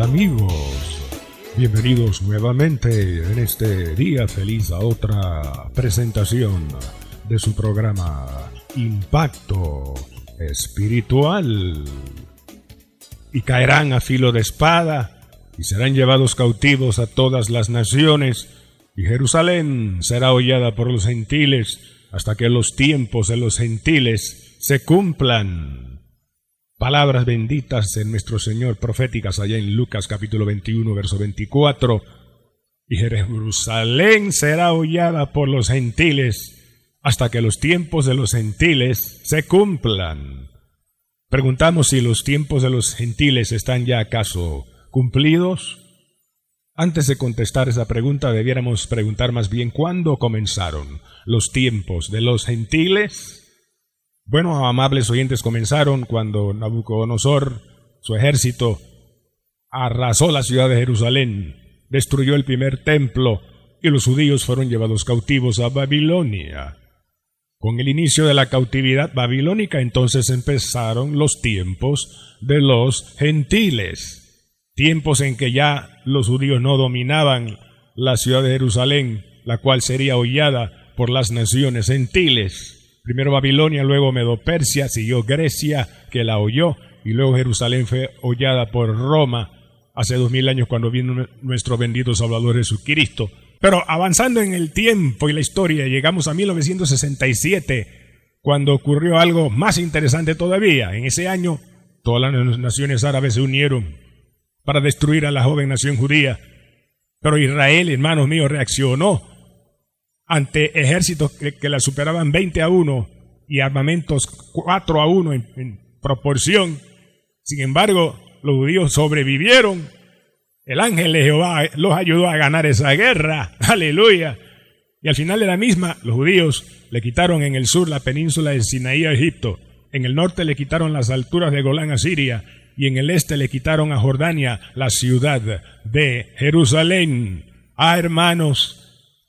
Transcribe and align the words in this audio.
Amigos? 0.00 1.00
Bienvenidos 1.56 2.22
nuevamente 2.22 3.24
en 3.30 3.38
este 3.38 3.94
día 3.94 4.26
feliz 4.26 4.70
a 4.70 4.78
otra 4.78 5.70
presentación 5.74 6.66
de 7.28 7.38
su 7.38 7.54
programa 7.54 8.50
Impacto 8.76 9.94
Espiritual. 10.38 11.84
Y 13.32 13.42
caerán 13.42 13.92
a 13.92 14.00
filo 14.00 14.32
de 14.32 14.40
espada 14.40 15.20
y 15.58 15.64
serán 15.64 15.94
llevados 15.94 16.34
cautivos 16.34 16.98
a 16.98 17.06
todas 17.06 17.50
las 17.50 17.70
naciones 17.70 18.48
y 18.96 19.04
Jerusalén 19.04 19.98
será 20.02 20.32
hollada 20.32 20.74
por 20.74 20.90
los 20.90 21.06
gentiles 21.06 21.80
hasta 22.10 22.36
que 22.36 22.48
los 22.48 22.76
tiempos 22.76 23.28
de 23.28 23.36
los 23.36 23.58
gentiles 23.58 24.56
se 24.58 24.84
cumplan 24.84 25.83
palabras 26.78 27.24
benditas 27.24 27.96
en 27.96 28.10
nuestro 28.10 28.38
Señor 28.38 28.76
proféticas 28.76 29.38
allá 29.38 29.56
en 29.56 29.74
Lucas 29.74 30.06
capítulo 30.08 30.44
21 30.44 30.94
verso 30.94 31.18
24. 31.18 32.02
Y 32.88 32.96
Jerusalén 32.96 34.32
será 34.32 34.72
hollada 34.72 35.32
por 35.32 35.48
los 35.48 35.68
gentiles 35.68 36.60
hasta 37.02 37.30
que 37.30 37.40
los 37.40 37.58
tiempos 37.58 38.06
de 38.06 38.14
los 38.14 38.32
gentiles 38.32 39.20
se 39.24 39.44
cumplan. 39.44 40.48
Preguntamos 41.28 41.88
si 41.88 42.00
los 42.00 42.24
tiempos 42.24 42.62
de 42.62 42.70
los 42.70 42.94
gentiles 42.94 43.52
están 43.52 43.86
ya 43.86 43.98
acaso 43.98 44.66
cumplidos. 44.90 45.80
Antes 46.74 47.06
de 47.06 47.16
contestar 47.16 47.68
esa 47.68 47.86
pregunta 47.86 48.32
debiéramos 48.32 48.86
preguntar 48.86 49.32
más 49.32 49.48
bien 49.48 49.70
cuándo 49.70 50.16
comenzaron 50.16 51.00
los 51.24 51.50
tiempos 51.52 52.10
de 52.10 52.20
los 52.20 52.46
gentiles. 52.46 53.43
Bueno, 54.26 54.66
amables 54.66 55.10
oyentes, 55.10 55.42
comenzaron 55.42 56.06
cuando 56.06 56.54
Nabucodonosor, 56.54 57.60
su 58.00 58.16
ejército, 58.16 58.80
arrasó 59.70 60.30
la 60.30 60.42
ciudad 60.42 60.68
de 60.68 60.76
Jerusalén, 60.76 61.56
destruyó 61.90 62.34
el 62.34 62.44
primer 62.44 62.82
templo 62.84 63.42
y 63.82 63.90
los 63.90 64.06
judíos 64.06 64.44
fueron 64.44 64.70
llevados 64.70 65.04
cautivos 65.04 65.58
a 65.58 65.68
Babilonia. 65.68 66.78
Con 67.58 67.80
el 67.80 67.88
inicio 67.88 68.26
de 68.26 68.34
la 68.34 68.46
cautividad 68.46 69.12
babilónica 69.14 69.80
entonces 69.80 70.30
empezaron 70.30 71.18
los 71.18 71.40
tiempos 71.42 72.38
de 72.40 72.60
los 72.60 73.14
gentiles, 73.18 74.70
tiempos 74.74 75.20
en 75.20 75.36
que 75.36 75.52
ya 75.52 76.00
los 76.06 76.28
judíos 76.28 76.62
no 76.62 76.78
dominaban 76.78 77.58
la 77.94 78.16
ciudad 78.16 78.42
de 78.42 78.52
Jerusalén, 78.52 79.24
la 79.44 79.58
cual 79.58 79.82
sería 79.82 80.16
hollada 80.16 80.92
por 80.96 81.10
las 81.10 81.30
naciones 81.30 81.86
gentiles. 81.86 82.73
Primero 83.04 83.32
Babilonia, 83.32 83.84
luego 83.84 84.12
Medo-Persia, 84.12 84.88
siguió 84.88 85.24
Grecia, 85.24 85.86
que 86.10 86.24
la 86.24 86.38
oyó, 86.38 86.76
y 87.04 87.10
luego 87.10 87.36
Jerusalén 87.36 87.86
fue 87.86 88.08
hollada 88.22 88.70
por 88.70 88.96
Roma 88.96 89.50
hace 89.94 90.14
dos 90.14 90.30
mil 90.30 90.48
años 90.48 90.68
cuando 90.68 90.90
vino 90.90 91.28
nuestro 91.42 91.76
bendito 91.76 92.14
Salvador 92.14 92.56
Jesucristo. 92.56 93.30
Pero 93.60 93.84
avanzando 93.86 94.40
en 94.40 94.54
el 94.54 94.72
tiempo 94.72 95.28
y 95.28 95.34
la 95.34 95.40
historia, 95.40 95.86
llegamos 95.86 96.28
a 96.28 96.34
1967, 96.34 98.38
cuando 98.40 98.72
ocurrió 98.72 99.18
algo 99.18 99.50
más 99.50 99.76
interesante 99.76 100.34
todavía. 100.34 100.96
En 100.96 101.04
ese 101.04 101.28
año, 101.28 101.60
todas 102.02 102.32
las 102.32 102.58
naciones 102.58 103.04
árabes 103.04 103.34
se 103.34 103.42
unieron 103.42 103.96
para 104.64 104.80
destruir 104.80 105.26
a 105.26 105.30
la 105.30 105.44
joven 105.44 105.68
nación 105.68 105.96
judía. 105.96 106.40
Pero 107.20 107.36
Israel, 107.36 107.90
hermanos 107.90 108.28
míos, 108.28 108.50
reaccionó 108.50 109.33
ante 110.26 110.80
ejércitos 110.80 111.32
que, 111.32 111.68
la 111.68 111.80
superaban 111.80 112.32
20 112.32 112.62
a 112.62 112.68
1 112.68 113.08
y 113.48 113.60
armamentos 113.60 114.26
4 114.26 115.00
a 115.00 115.06
1 115.06 115.32
en, 115.32 115.80
proporción. 116.00 116.78
Sin 117.42 117.60
embargo, 117.60 118.18
los 118.42 118.56
judíos 118.56 118.92
sobrevivieron. 118.92 119.88
El 120.66 120.80
ángel 120.80 121.12
de 121.12 121.22
Jehová 121.22 121.62
los 121.76 121.94
ayudó 121.94 122.28
a 122.28 122.36
ganar 122.36 122.66
esa 122.66 122.92
guerra. 122.92 123.52
Aleluya. 123.60 124.38
Y 125.02 125.08
al 125.08 125.14
final 125.14 125.40
de 125.40 125.46
la 125.46 125.56
misma, 125.56 125.96
los 126.02 126.14
judíos 126.14 126.64
le 126.90 127.02
quitaron 127.02 127.42
en 127.42 127.54
el 127.54 127.66
sur 127.66 127.88
la 127.88 128.00
península 128.00 128.50
de 128.50 128.62
Sinaí 128.62 129.04
a 129.04 129.12
Egipto. 129.12 129.58
En 129.92 130.04
el 130.04 130.14
norte 130.14 130.44
le 130.44 130.56
quitaron 130.56 130.92
las 130.92 131.10
alturas 131.10 131.52
de 131.52 131.62
Golán 131.62 131.90
a 131.90 131.98
Siria. 131.98 132.44
Y 132.76 132.86
en 132.86 132.96
el 132.96 133.10
este 133.10 133.36
le 133.36 133.48
quitaron 133.48 133.92
a 133.92 133.98
Jordania 133.98 134.60
la 134.74 134.90
ciudad 134.90 135.40
de 135.84 136.32
Jerusalén. 136.36 137.44
Ah, 137.76 137.98
hermanos, 137.98 138.83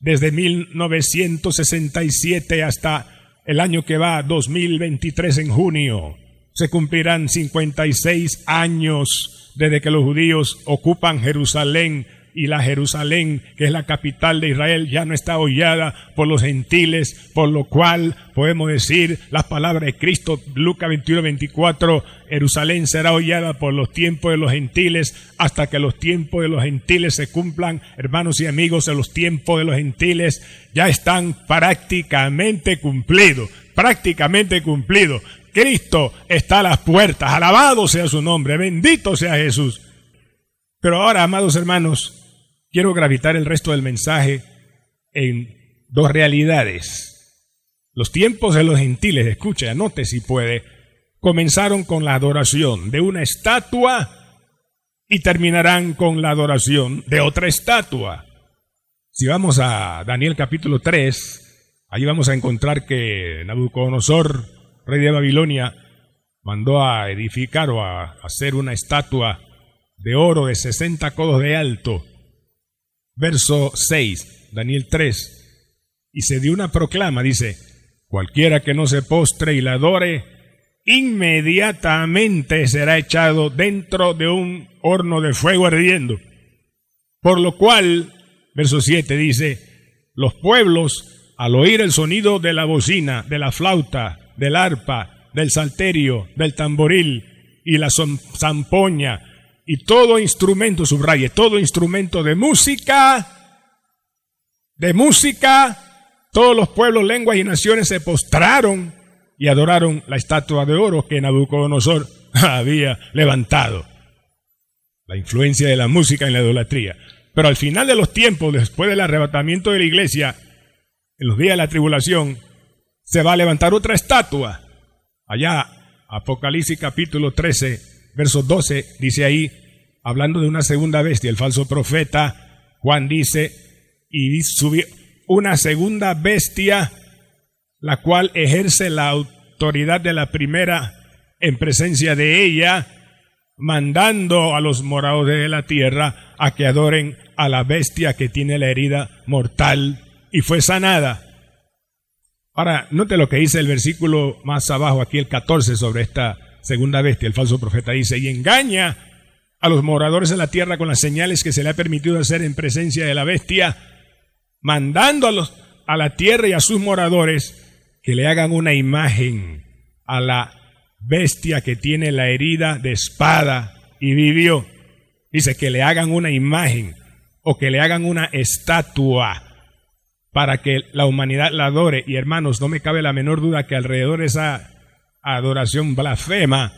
desde 0.05 0.31
1967 0.31 2.63
hasta 2.63 3.41
el 3.43 3.59
año 3.59 3.83
que 3.83 3.97
va, 3.97 4.21
2023 4.21 5.39
en 5.39 5.49
junio. 5.49 6.15
Se 6.53 6.69
cumplirán 6.69 7.27
56 7.27 8.43
años 8.45 9.51
desde 9.55 9.81
que 9.81 9.89
los 9.89 10.03
judíos 10.03 10.59
ocupan 10.65 11.21
Jerusalén 11.21 12.05
y 12.35 12.47
la 12.47 12.61
Jerusalén, 12.61 13.41
que 13.55 13.63
es 13.63 13.71
la 13.71 13.85
capital 13.85 14.41
de 14.41 14.49
Israel, 14.49 14.89
ya 14.89 15.05
no 15.05 15.13
está 15.13 15.37
hollada 15.37 15.95
por 16.15 16.27
los 16.27 16.41
gentiles, 16.41 17.31
por 17.33 17.47
lo 17.47 17.63
cual 17.63 18.17
podemos 18.33 18.69
decir 18.69 19.19
las 19.31 19.45
palabras 19.45 19.83
de 19.85 19.95
Cristo, 19.95 20.41
Lucas 20.53 20.89
21, 20.89 21.21
24, 21.21 22.03
Jerusalén 22.29 22.87
será 22.87 23.13
hollada 23.13 23.53
por 23.53 23.73
los 23.73 23.93
tiempos 23.93 24.31
de 24.31 24.37
los 24.37 24.51
gentiles 24.51 25.15
hasta 25.37 25.67
que 25.67 25.79
los 25.79 25.97
tiempos 25.97 26.41
de 26.41 26.49
los 26.49 26.61
gentiles 26.61 27.15
se 27.15 27.27
cumplan. 27.27 27.81
Hermanos 27.95 28.41
y 28.41 28.47
amigos, 28.47 28.89
en 28.89 28.97
los 28.97 29.13
tiempos 29.13 29.59
de 29.59 29.65
los 29.65 29.77
gentiles 29.77 30.45
ya 30.73 30.89
están 30.89 31.47
prácticamente 31.47 32.79
cumplidos, 32.79 33.49
prácticamente 33.73 34.61
cumplidos. 34.61 35.21
Cristo 35.53 36.11
está 36.27 36.59
a 36.59 36.63
las 36.63 36.79
puertas, 36.79 37.31
alabado 37.31 37.87
sea 37.87 38.09
su 38.09 38.21
nombre, 38.21 38.57
bendito 38.57 39.15
sea 39.15 39.35
Jesús. 39.35 39.79
Pero 40.81 41.01
ahora, 41.01 41.23
amados 41.23 41.55
hermanos, 41.55 42.24
quiero 42.75 42.93
gravitar 42.93 43.37
el 43.37 43.45
resto 43.45 43.71
del 43.71 43.81
mensaje 43.81 44.41
en 45.13 45.85
dos 45.87 46.11
realidades. 46.11 47.47
Los 47.93 48.11
tiempos 48.11 48.53
de 48.53 48.65
los 48.65 48.77
gentiles, 48.77 49.27
escuche, 49.27 49.69
anote 49.69 50.03
si 50.03 50.19
puede, 50.19 50.61
comenzaron 51.21 51.85
con 51.85 52.03
la 52.03 52.15
adoración 52.15 52.91
de 52.91 52.99
una 52.99 53.21
estatua 53.21 54.09
y 55.07 55.21
terminarán 55.21 55.93
con 55.93 56.21
la 56.21 56.31
adoración 56.31 57.05
de 57.07 57.21
otra 57.21 57.47
estatua. 57.47 58.25
Si 59.09 59.25
vamos 59.25 59.59
a 59.59 60.03
Daniel 60.05 60.35
capítulo 60.35 60.79
3, 60.79 61.85
ahí 61.91 62.03
vamos 62.03 62.27
a 62.27 62.33
encontrar 62.33 62.85
que 62.85 63.43
Nabucodonosor, 63.45 64.47
rey 64.85 64.99
de 64.99 65.11
Babilonia, 65.11 65.73
mandó 66.43 66.83
a 66.83 67.09
edificar 67.09 67.69
o 67.69 67.81
a 67.85 68.17
hacer 68.21 68.53
una 68.53 68.73
estatua 68.73 69.39
de 69.95 70.15
oro 70.15 70.47
de 70.47 70.55
60 70.55 71.11
codos 71.11 71.41
de 71.41 71.55
alto 71.55 72.03
verso 73.15 73.71
6, 73.73 74.49
Daniel 74.51 74.87
3. 74.89 76.09
Y 76.13 76.21
se 76.21 76.39
dio 76.39 76.53
una 76.53 76.71
proclama, 76.71 77.23
dice, 77.23 77.57
cualquiera 78.07 78.61
que 78.61 78.73
no 78.73 78.87
se 78.87 79.01
postre 79.01 79.53
y 79.53 79.61
la 79.61 79.73
adore, 79.73 80.23
inmediatamente 80.85 82.67
será 82.67 82.97
echado 82.97 83.49
dentro 83.49 84.13
de 84.13 84.27
un 84.27 84.69
horno 84.81 85.21
de 85.21 85.33
fuego 85.33 85.65
ardiendo. 85.65 86.19
Por 87.21 87.39
lo 87.39 87.57
cual, 87.57 88.13
verso 88.53 88.81
7 88.81 89.17
dice, 89.17 89.59
los 90.13 90.35
pueblos, 90.35 91.33
al 91.37 91.55
oír 91.55 91.81
el 91.81 91.91
sonido 91.91 92.39
de 92.39 92.53
la 92.53 92.65
bocina, 92.65 93.25
de 93.27 93.39
la 93.39 93.51
flauta, 93.51 94.31
del 94.37 94.55
arpa, 94.55 95.29
del 95.33 95.51
salterio, 95.51 96.27
del 96.35 96.53
tamboril 96.53 97.25
y 97.65 97.77
la 97.77 97.89
zampoña, 97.89 99.34
y 99.65 99.83
todo 99.83 100.19
instrumento, 100.19 100.85
subraye, 100.85 101.29
todo 101.29 101.59
instrumento 101.59 102.21
de 102.21 102.35
música, 102.35 103.27
de 104.75 104.93
música, 104.93 106.27
todos 106.31 106.55
los 106.55 106.69
pueblos, 106.69 107.03
lenguas 107.03 107.37
y 107.37 107.43
naciones 107.43 107.87
se 107.87 107.99
postraron 107.99 108.93
y 109.37 109.47
adoraron 109.47 110.03
la 110.07 110.17
estatua 110.17 110.65
de 110.65 110.73
oro 110.75 111.07
que 111.07 111.19
Nabucodonosor 111.19 112.07
había 112.33 112.99
levantado. 113.13 113.85
La 115.07 115.17
influencia 115.17 115.67
de 115.67 115.75
la 115.75 115.87
música 115.87 116.27
en 116.27 116.33
la 116.33 116.41
idolatría. 116.41 116.95
Pero 117.33 117.47
al 117.47 117.55
final 117.55 117.87
de 117.87 117.95
los 117.95 118.13
tiempos, 118.13 118.53
después 118.53 118.89
del 118.89 119.01
arrebatamiento 119.01 119.71
de 119.71 119.79
la 119.79 119.85
iglesia, 119.85 120.35
en 121.17 121.27
los 121.27 121.37
días 121.37 121.53
de 121.53 121.57
la 121.57 121.67
tribulación, 121.67 122.37
se 123.03 123.23
va 123.23 123.33
a 123.33 123.37
levantar 123.37 123.73
otra 123.73 123.93
estatua. 123.93 124.61
Allá, 125.27 125.67
Apocalipsis 126.07 126.79
capítulo 126.79 127.31
13, 127.31 127.94
verso 128.15 128.43
12, 128.43 128.85
dice 128.99 129.25
ahí, 129.25 129.51
hablando 130.03 130.39
de 130.39 130.47
una 130.47 130.61
segunda 130.61 131.01
bestia, 131.01 131.29
el 131.29 131.37
falso 131.37 131.67
profeta, 131.67 132.75
Juan 132.79 133.07
dice, 133.07 133.51
y 134.09 134.41
subió 134.43 134.85
una 135.27 135.57
segunda 135.57 136.13
bestia, 136.13 136.91
la 137.79 137.97
cual 137.97 138.31
ejerce 138.33 138.89
la 138.89 139.09
autoridad 139.09 140.01
de 140.01 140.13
la 140.13 140.31
primera 140.31 140.93
en 141.39 141.57
presencia 141.57 142.15
de 142.15 142.43
ella, 142.43 142.87
mandando 143.57 144.55
a 144.55 144.61
los 144.61 144.83
morados 144.83 145.27
de 145.27 145.49
la 145.49 145.63
tierra 145.65 146.33
a 146.37 146.55
que 146.55 146.67
adoren 146.67 147.17
a 147.35 147.49
la 147.49 147.63
bestia 147.63 148.15
que 148.15 148.29
tiene 148.29 148.57
la 148.57 148.69
herida 148.69 149.09
mortal 149.25 150.03
y 150.31 150.41
fue 150.41 150.61
sanada. 150.61 151.21
Ahora, 152.53 152.87
note 152.91 153.17
lo 153.17 153.27
que 153.27 153.37
dice 153.37 153.59
el 153.59 153.67
versículo 153.67 154.37
más 154.43 154.69
abajo, 154.69 155.01
aquí 155.01 155.17
el 155.17 155.27
14, 155.27 155.75
sobre 155.75 156.03
esta 156.03 156.37
segunda 156.65 157.01
bestia. 157.01 157.27
El 157.27 157.33
falso 157.33 157.59
profeta 157.59 157.91
dice, 157.91 158.17
y 158.17 158.27
engaña 158.27 158.97
a 159.59 159.69
los 159.69 159.83
moradores 159.83 160.29
de 160.29 160.37
la 160.37 160.47
tierra 160.47 160.77
con 160.77 160.87
las 160.87 160.99
señales 160.99 161.43
que 161.43 161.53
se 161.53 161.63
le 161.63 161.69
ha 161.69 161.75
permitido 161.75 162.19
hacer 162.19 162.41
en 162.41 162.55
presencia 162.55 163.05
de 163.05 163.13
la 163.13 163.23
bestia, 163.23 163.77
mandando 164.61 165.27
a, 165.27 165.31
los, 165.31 165.53
a 165.87 165.95
la 165.95 166.15
tierra 166.15 166.47
y 166.47 166.53
a 166.53 166.59
sus 166.59 166.79
moradores 166.79 167.61
que 168.03 168.15
le 168.15 168.27
hagan 168.27 168.51
una 168.51 168.73
imagen 168.73 169.63
a 170.05 170.19
la 170.19 170.51
bestia 170.99 171.61
que 171.61 171.75
tiene 171.75 172.11
la 172.11 172.29
herida 172.29 172.77
de 172.77 172.91
espada 172.91 173.75
y 173.99 174.13
vivió. 174.13 174.65
Dice 175.31 175.55
que 175.55 175.69
le 175.69 175.83
hagan 175.83 176.11
una 176.11 176.31
imagen 176.31 176.95
o 177.41 177.57
que 177.57 177.69
le 177.69 177.79
hagan 177.79 178.05
una 178.05 178.25
estatua 178.25 179.43
para 180.31 180.61
que 180.61 180.81
la 180.93 181.05
humanidad 181.05 181.51
la 181.51 181.67
adore. 181.67 182.03
Y 182.07 182.15
hermanos, 182.15 182.59
no 182.59 182.67
me 182.67 182.81
cabe 182.81 183.01
la 183.01 183.13
menor 183.13 183.41
duda 183.41 183.67
que 183.67 183.75
alrededor 183.75 184.19
de 184.19 184.25
esa 184.25 184.74
adoración 185.25 185.95
blasfema 185.95 186.73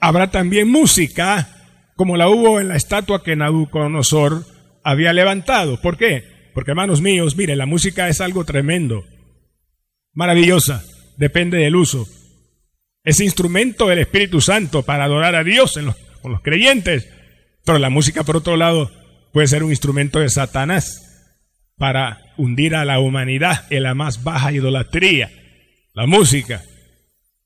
habrá 0.00 0.30
también 0.30 0.68
música 0.68 1.48
como 1.96 2.16
la 2.16 2.28
hubo 2.28 2.60
en 2.60 2.68
la 2.68 2.76
estatua 2.76 3.22
que 3.22 3.36
Nabucodonosor 3.36 4.46
había 4.84 5.12
levantado. 5.12 5.80
¿Por 5.80 5.96
qué? 5.96 6.50
Porque 6.54 6.70
hermanos 6.70 7.02
míos, 7.02 7.36
mire, 7.36 7.56
la 7.56 7.66
música 7.66 8.08
es 8.08 8.20
algo 8.20 8.44
tremendo, 8.44 9.04
maravillosa, 10.12 10.84
depende 11.16 11.58
del 11.58 11.76
uso. 11.76 12.06
Es 13.04 13.20
instrumento 13.20 13.86
del 13.86 14.00
Espíritu 14.00 14.40
Santo 14.40 14.82
para 14.82 15.04
adorar 15.04 15.34
a 15.34 15.44
Dios 15.44 15.78
con 16.22 16.32
los 16.32 16.42
creyentes. 16.42 17.08
Pero 17.64 17.78
la 17.78 17.90
música, 17.90 18.22
por 18.22 18.36
otro 18.36 18.56
lado, 18.56 18.90
puede 19.32 19.46
ser 19.46 19.62
un 19.62 19.70
instrumento 19.70 20.20
de 20.20 20.28
Satanás 20.28 21.04
para 21.76 22.20
hundir 22.36 22.74
a 22.74 22.84
la 22.84 22.98
humanidad 22.98 23.66
en 23.70 23.84
la 23.84 23.94
más 23.94 24.24
baja 24.24 24.52
idolatría. 24.52 25.30
La 25.94 26.06
música. 26.06 26.62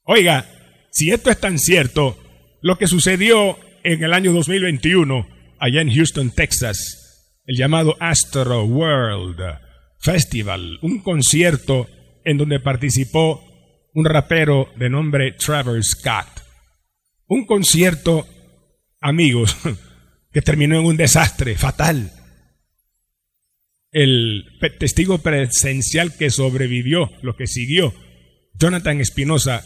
Oiga, 0.04 0.49
si 0.90 1.12
esto 1.12 1.31
es 1.31 1.38
tan 1.38 1.58
cierto, 1.58 2.19
lo 2.60 2.76
que 2.76 2.88
sucedió 2.88 3.56
en 3.84 4.02
el 4.02 4.12
año 4.12 4.32
2021 4.32 5.28
allá 5.58 5.81
en 5.81 5.94
Houston, 5.94 6.32
Texas, 6.32 7.40
el 7.46 7.56
llamado 7.56 7.96
Astro 8.00 8.64
World 8.64 9.40
Festival, 10.00 10.78
un 10.82 11.00
concierto 11.02 11.88
en 12.25 12.37
donde 12.37 12.58
participó 12.58 13.44
un 13.94 14.04
rapero 14.04 14.69
de 14.76 14.90
nombre 14.90 15.32
Trevor 15.32 15.82
Scott. 15.84 16.43
Un 17.28 17.46
concierto, 17.46 18.26
amigos, 19.00 19.56
que 20.32 20.43
terminó 20.43 20.81
en 20.81 20.84
un 20.84 20.96
desastre 20.96 21.55
fatal. 21.55 22.10
El 23.93 24.46
testigo 24.81 25.19
presencial 25.19 26.16
que 26.16 26.31
sobrevivió, 26.31 27.08
lo 27.22 27.37
que 27.37 27.46
siguió, 27.46 27.94
Jonathan 28.55 29.00
Espinosa, 29.00 29.64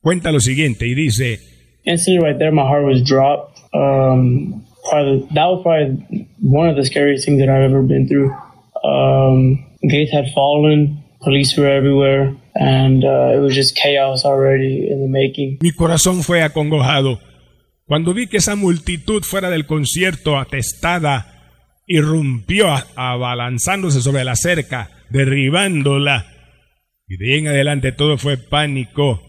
cuenta 0.00 0.32
lo 0.32 0.40
siguiente 0.40 0.86
y 0.86 0.94
dice: 0.94 1.40
Instantly, 1.84 2.18
right 2.18 2.38
there, 2.38 2.52
my 2.52 2.62
heart 2.62 2.84
was 2.84 3.02
dropped. 3.02 3.60
Um, 3.74 4.64
probably, 4.88 5.26
that 5.34 5.46
was 5.46 5.62
probably 5.62 6.28
one 6.40 6.68
of 6.68 6.76
the 6.76 6.84
scariest 6.84 7.24
things 7.24 7.38
that 7.40 7.48
I've 7.48 7.70
ever 7.70 7.82
been 7.82 8.06
through. 8.08 8.30
Um, 8.84 9.64
gates 9.88 10.12
had 10.12 10.30
fallen, 10.34 11.02
police 11.22 11.56
were 11.56 11.68
everywhere. 11.68 12.34
And 12.54 13.04
uh, 13.04 13.36
it 13.36 13.40
was 13.40 13.54
just 13.54 13.76
chaos 13.76 14.24
already 14.24 14.88
in 14.90 15.00
the 15.00 15.08
making. 15.08 15.58
Mi 15.60 15.70
corazón 15.72 16.24
fue 16.24 16.42
acongojado 16.42 17.20
cuando 17.88 18.12
vi 18.12 18.26
que 18.26 18.36
esa 18.36 18.54
multitud 18.54 19.22
fuera 19.22 19.48
del 19.48 19.64
concierto 19.64 20.36
atestada 20.36 21.54
irrumpió 21.86 22.66
abalanzándose 22.96 24.02
sobre 24.02 24.24
la 24.24 24.36
cerca, 24.36 24.90
derribándola. 25.08 26.26
Y 27.06 27.16
de 27.16 27.32
ahí 27.32 27.38
en 27.38 27.48
adelante 27.48 27.92
todo 27.92 28.18
fue 28.18 28.36
pánico, 28.36 29.22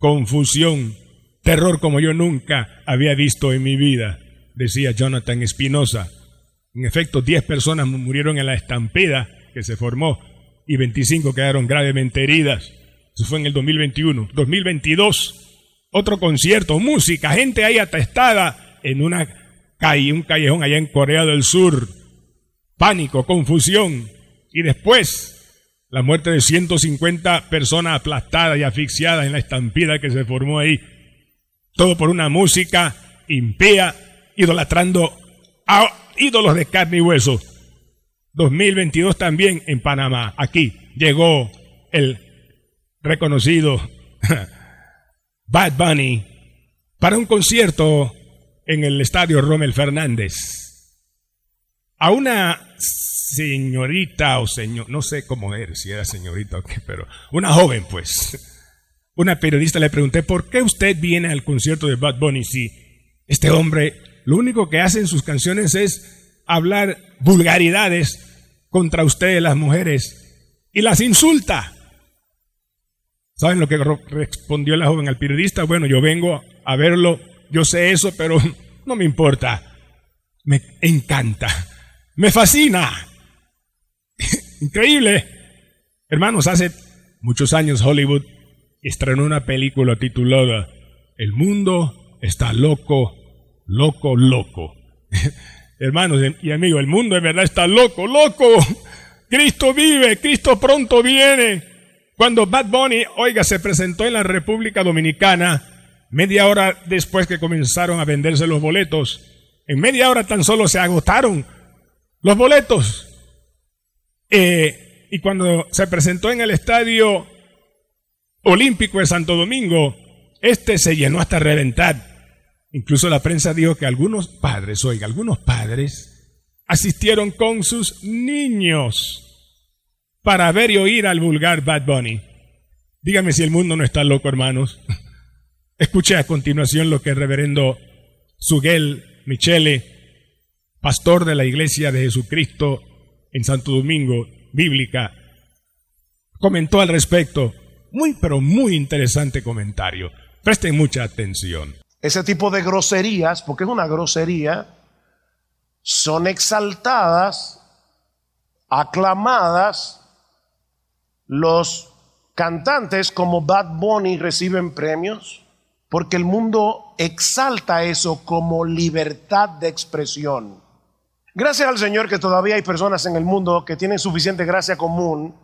confusión, 0.00 0.96
terror 1.42 1.78
como 1.78 2.00
yo 2.00 2.14
nunca 2.14 2.82
había 2.86 3.14
visto 3.14 3.52
en 3.52 3.62
mi 3.62 3.76
vida, 3.76 4.18
decía 4.54 4.92
Jonathan 4.92 5.42
Espinosa. 5.42 6.08
En 6.74 6.86
efecto, 6.86 7.20
diez 7.20 7.44
personas 7.44 7.86
murieron 7.86 8.38
en 8.38 8.46
la 8.46 8.54
estampida 8.54 9.28
que 9.52 9.62
se 9.62 9.76
formó 9.76 10.18
y 10.66 10.76
25 10.76 11.34
quedaron 11.34 11.66
gravemente 11.66 12.24
heridas. 12.24 12.72
Eso 13.14 13.26
fue 13.26 13.40
en 13.40 13.46
el 13.46 13.52
2021. 13.52 14.30
2022, 14.32 15.58
otro 15.90 16.18
concierto, 16.18 16.78
música, 16.78 17.32
gente 17.32 17.64
ahí 17.64 17.78
atestada 17.78 18.78
en 18.82 19.02
una 19.02 19.28
calle, 19.78 20.14
un 20.14 20.22
callejón 20.22 20.62
allá 20.62 20.78
en 20.78 20.86
Corea 20.86 21.26
del 21.26 21.42
Sur. 21.42 21.88
Pánico, 22.78 23.26
confusión. 23.26 24.08
Y 24.50 24.62
después, 24.62 25.39
la 25.90 26.02
muerte 26.02 26.30
de 26.30 26.40
150 26.40 27.50
personas 27.50 28.00
aplastadas 28.00 28.58
y 28.58 28.62
asfixiadas 28.62 29.26
en 29.26 29.32
la 29.32 29.38
estampida 29.38 29.98
que 29.98 30.10
se 30.10 30.24
formó 30.24 30.60
ahí. 30.60 30.80
Todo 31.74 31.96
por 31.96 32.10
una 32.10 32.28
música 32.28 32.94
impía, 33.28 33.94
idolatrando 34.36 35.12
a 35.66 35.88
ídolos 36.16 36.54
de 36.54 36.66
carne 36.66 36.98
y 36.98 37.00
hueso. 37.00 37.40
2022 38.32 39.18
también 39.18 39.62
en 39.66 39.80
Panamá. 39.80 40.34
Aquí 40.36 40.72
llegó 40.96 41.50
el 41.90 42.18
reconocido 43.02 43.80
Bad 45.46 45.72
Bunny 45.72 46.24
para 46.98 47.18
un 47.18 47.26
concierto 47.26 48.12
en 48.64 48.84
el 48.84 49.00
estadio 49.00 49.40
Rommel 49.40 49.72
Fernández. 49.72 50.34
A 51.98 52.12
una 52.12 52.76
señorita 53.34 54.38
o 54.40 54.46
señor, 54.46 54.88
no 54.88 55.02
sé 55.02 55.26
cómo 55.26 55.54
era, 55.54 55.74
si 55.74 55.90
era 55.90 56.04
señorita 56.04 56.58
o 56.58 56.62
qué, 56.62 56.80
pero 56.86 57.06
una 57.32 57.52
joven 57.52 57.84
pues. 57.90 58.46
Una 59.14 59.38
periodista 59.38 59.78
le 59.78 59.90
pregunté, 59.90 60.22
¿por 60.22 60.48
qué 60.48 60.62
usted 60.62 60.96
viene 60.98 61.28
al 61.28 61.44
concierto 61.44 61.86
de 61.86 61.96
Bad 61.96 62.18
Bunny 62.18 62.44
si 62.44 62.70
este 63.26 63.50
hombre 63.50 63.94
lo 64.24 64.36
único 64.36 64.68
que 64.68 64.80
hace 64.80 65.00
en 65.00 65.06
sus 65.06 65.22
canciones 65.22 65.74
es 65.74 66.42
hablar 66.46 66.96
vulgaridades 67.20 68.30
contra 68.68 69.04
ustedes 69.04 69.42
las 69.42 69.56
mujeres 69.56 70.68
y 70.72 70.82
las 70.82 71.00
insulta. 71.00 71.72
¿Saben 73.34 73.58
lo 73.58 73.68
que 73.68 73.78
respondió 74.08 74.76
la 74.76 74.86
joven 74.86 75.08
al 75.08 75.18
periodista? 75.18 75.64
Bueno, 75.64 75.86
yo 75.86 76.00
vengo 76.00 76.42
a 76.64 76.76
verlo, 76.76 77.20
yo 77.50 77.64
sé 77.64 77.90
eso, 77.90 78.12
pero 78.16 78.38
no 78.86 78.96
me 78.96 79.04
importa. 79.04 79.78
Me 80.44 80.62
encanta, 80.80 81.48
me 82.16 82.30
fascina. 82.30 83.06
Increíble. 84.60 85.24
Hermanos, 86.08 86.46
hace 86.46 86.70
muchos 87.20 87.52
años 87.52 87.80
Hollywood 87.80 88.22
estrenó 88.82 89.24
una 89.24 89.44
película 89.44 89.96
titulada 89.96 90.68
El 91.16 91.32
mundo 91.32 92.18
está 92.20 92.52
loco, 92.52 93.16
loco, 93.66 94.16
loco. 94.16 94.74
Hermanos 95.78 96.20
y 96.42 96.50
amigos, 96.50 96.80
el 96.80 96.86
mundo 96.86 97.16
en 97.16 97.22
verdad 97.22 97.44
está 97.44 97.66
loco, 97.66 98.06
loco. 98.06 98.44
Cristo 99.30 99.72
vive, 99.72 100.18
Cristo 100.18 100.60
pronto 100.60 101.02
viene. 101.02 101.62
Cuando 102.16 102.44
Bad 102.46 102.66
Bunny, 102.66 103.04
oiga, 103.16 103.44
se 103.44 103.60
presentó 103.60 104.04
en 104.04 104.12
la 104.12 104.22
República 104.22 104.84
Dominicana, 104.84 105.62
media 106.10 106.48
hora 106.48 106.82
después 106.84 107.26
que 107.26 107.38
comenzaron 107.38 107.98
a 107.98 108.04
venderse 108.04 108.46
los 108.46 108.60
boletos, 108.60 109.24
en 109.66 109.80
media 109.80 110.10
hora 110.10 110.24
tan 110.24 110.44
solo 110.44 110.68
se 110.68 110.78
agotaron 110.78 111.46
los 112.20 112.36
boletos. 112.36 113.09
Eh, 114.30 115.08
y 115.10 115.18
cuando 115.18 115.66
se 115.72 115.86
presentó 115.88 116.30
en 116.30 116.40
el 116.40 116.50
Estadio 116.50 117.26
Olímpico 118.42 119.00
de 119.00 119.06
Santo 119.06 119.36
Domingo, 119.36 119.96
este 120.40 120.78
se 120.78 120.96
llenó 120.96 121.20
hasta 121.20 121.38
reventar. 121.38 122.10
Incluso 122.72 123.10
la 123.10 123.20
prensa 123.20 123.52
dijo 123.52 123.74
que 123.74 123.86
algunos 123.86 124.28
padres, 124.28 124.84
oiga, 124.84 125.06
algunos 125.06 125.38
padres 125.38 126.16
asistieron 126.66 127.32
con 127.32 127.64
sus 127.64 128.04
niños 128.04 129.26
para 130.22 130.52
ver 130.52 130.70
y 130.70 130.76
oír 130.76 131.06
al 131.08 131.18
vulgar 131.18 131.64
Bad 131.64 131.84
Bunny. 131.84 132.20
Dígame 133.02 133.32
si 133.32 133.42
el 133.42 133.50
mundo 133.50 133.76
no 133.76 133.82
está 133.82 134.04
loco, 134.04 134.28
hermanos. 134.28 134.78
Escuche 135.78 136.16
a 136.16 136.24
continuación 136.24 136.90
lo 136.90 137.02
que 137.02 137.10
el 137.10 137.16
reverendo 137.16 137.78
Suguel 138.38 139.22
Michele, 139.26 139.84
pastor 140.80 141.24
de 141.24 141.34
la 141.34 141.44
Iglesia 141.44 141.90
de 141.90 142.02
Jesucristo 142.02 142.82
en 143.32 143.44
Santo 143.44 143.72
Domingo, 143.72 144.26
bíblica, 144.52 145.12
comentó 146.38 146.80
al 146.80 146.88
respecto. 146.88 147.52
Muy, 147.92 148.14
pero 148.20 148.40
muy 148.40 148.76
interesante 148.76 149.42
comentario. 149.42 150.10
Presten 150.42 150.76
mucha 150.76 151.02
atención 151.02 151.74
ese 152.02 152.24
tipo 152.24 152.50
de 152.50 152.62
groserías, 152.62 153.42
porque 153.42 153.64
es 153.64 153.70
una 153.70 153.86
grosería, 153.86 154.66
son 155.82 156.26
exaltadas, 156.26 157.60
aclamadas, 158.68 160.00
los 161.26 161.92
cantantes 162.34 163.12
como 163.12 163.42
Bad 163.42 163.76
Bunny 163.76 164.16
reciben 164.16 164.74
premios, 164.74 165.44
porque 165.88 166.16
el 166.16 166.24
mundo 166.24 166.94
exalta 166.96 167.84
eso 167.84 168.24
como 168.24 168.64
libertad 168.64 169.48
de 169.48 169.68
expresión. 169.68 170.59
Gracias 171.40 171.66
al 171.66 171.78
Señor 171.78 172.06
que 172.06 172.18
todavía 172.18 172.56
hay 172.56 172.60
personas 172.60 173.06
en 173.06 173.16
el 173.16 173.24
mundo 173.24 173.64
que 173.64 173.74
tienen 173.74 173.98
suficiente 173.98 174.44
gracia 174.44 174.76
común 174.76 175.34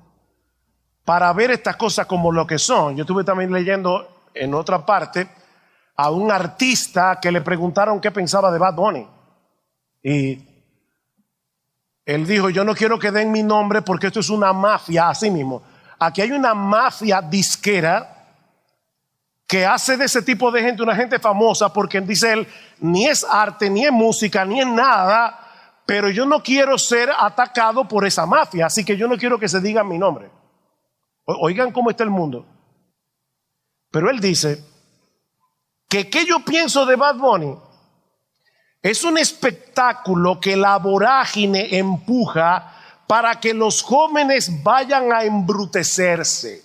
para 1.07 1.33
ver 1.33 1.53
estas 1.53 1.77
cosas 1.77 2.05
como 2.05 2.31
lo 2.31 2.47
que 2.47 2.59
son. 2.59 2.97
Yo 2.97 3.05
estuve 3.05 3.25
también 3.25 3.51
leyendo 3.51 4.27
en 4.35 4.53
otra 4.53 4.85
parte 4.85 5.27
a 5.97 6.11
un 6.11 6.31
artista 6.31 7.19
que 7.19 7.33
le 7.33 7.41
preguntaron 7.41 7.99
qué 7.99 8.11
pensaba 8.11 8.53
de 8.53 8.59
Bad 8.59 8.75
Bunny. 8.75 9.09
Y 10.03 10.39
él 12.05 12.27
dijo, 12.27 12.51
yo 12.51 12.63
no 12.63 12.75
quiero 12.75 12.99
que 12.99 13.11
den 13.11 13.33
mi 13.33 13.43
nombre 13.43 13.81
porque 13.81 14.09
esto 14.09 14.21
es 14.21 14.29
una 14.29 14.53
mafia 14.53 15.09
así 15.09 15.31
mismo. 15.31 15.63
Aquí 15.99 16.21
hay 16.21 16.33
una 16.33 16.53
mafia 16.53 17.23
disquera 17.23 18.35
que 19.47 19.65
hace 19.65 19.97
de 19.97 20.05
ese 20.05 20.21
tipo 20.21 20.51
de 20.51 20.61
gente 20.61 20.83
una 20.83 20.95
gente 20.95 21.19
famosa 21.19 21.73
porque 21.73 22.03
dice 22.03 22.35
él, 22.35 22.47
ni 22.81 23.07
es 23.07 23.25
arte, 23.25 23.71
ni 23.71 23.87
es 23.87 23.93
música, 23.93 24.45
ni 24.45 24.61
es 24.61 24.67
nada, 24.67 25.45
pero 25.87 26.11
yo 26.11 26.27
no 26.27 26.43
quiero 26.43 26.77
ser 26.77 27.11
atacado 27.17 27.87
por 27.87 28.05
esa 28.05 28.27
mafia, 28.27 28.67
así 28.67 28.85
que 28.85 28.97
yo 28.97 29.07
no 29.07 29.17
quiero 29.17 29.39
que 29.39 29.49
se 29.49 29.61
diga 29.61 29.85
mi 29.85 29.97
nombre. 29.97 30.31
Oigan 31.25 31.73
cómo 31.73 31.91
está 31.91 32.03
el 32.03 32.11
mundo. 32.11 32.45
Pero 33.91 34.11
él 34.11 34.21
dice 34.21 34.63
que 35.89 36.11
qué 36.11 36.27
yo 36.27 36.41
pienso 36.41 36.85
de 36.85 36.97
Bad 36.97 37.17
Bunny 37.17 37.57
es 38.83 39.05
un 39.05 39.17
espectáculo 39.19 40.41
que 40.41 40.57
la 40.57 40.79
vorágine 40.79 41.77
empuja 41.79 42.73
para 43.07 43.39
que 43.41 43.55
los 43.55 43.83
jóvenes 43.83 44.63
vayan 44.63 45.13
a 45.13 45.23
embrutecerse. 45.23 46.65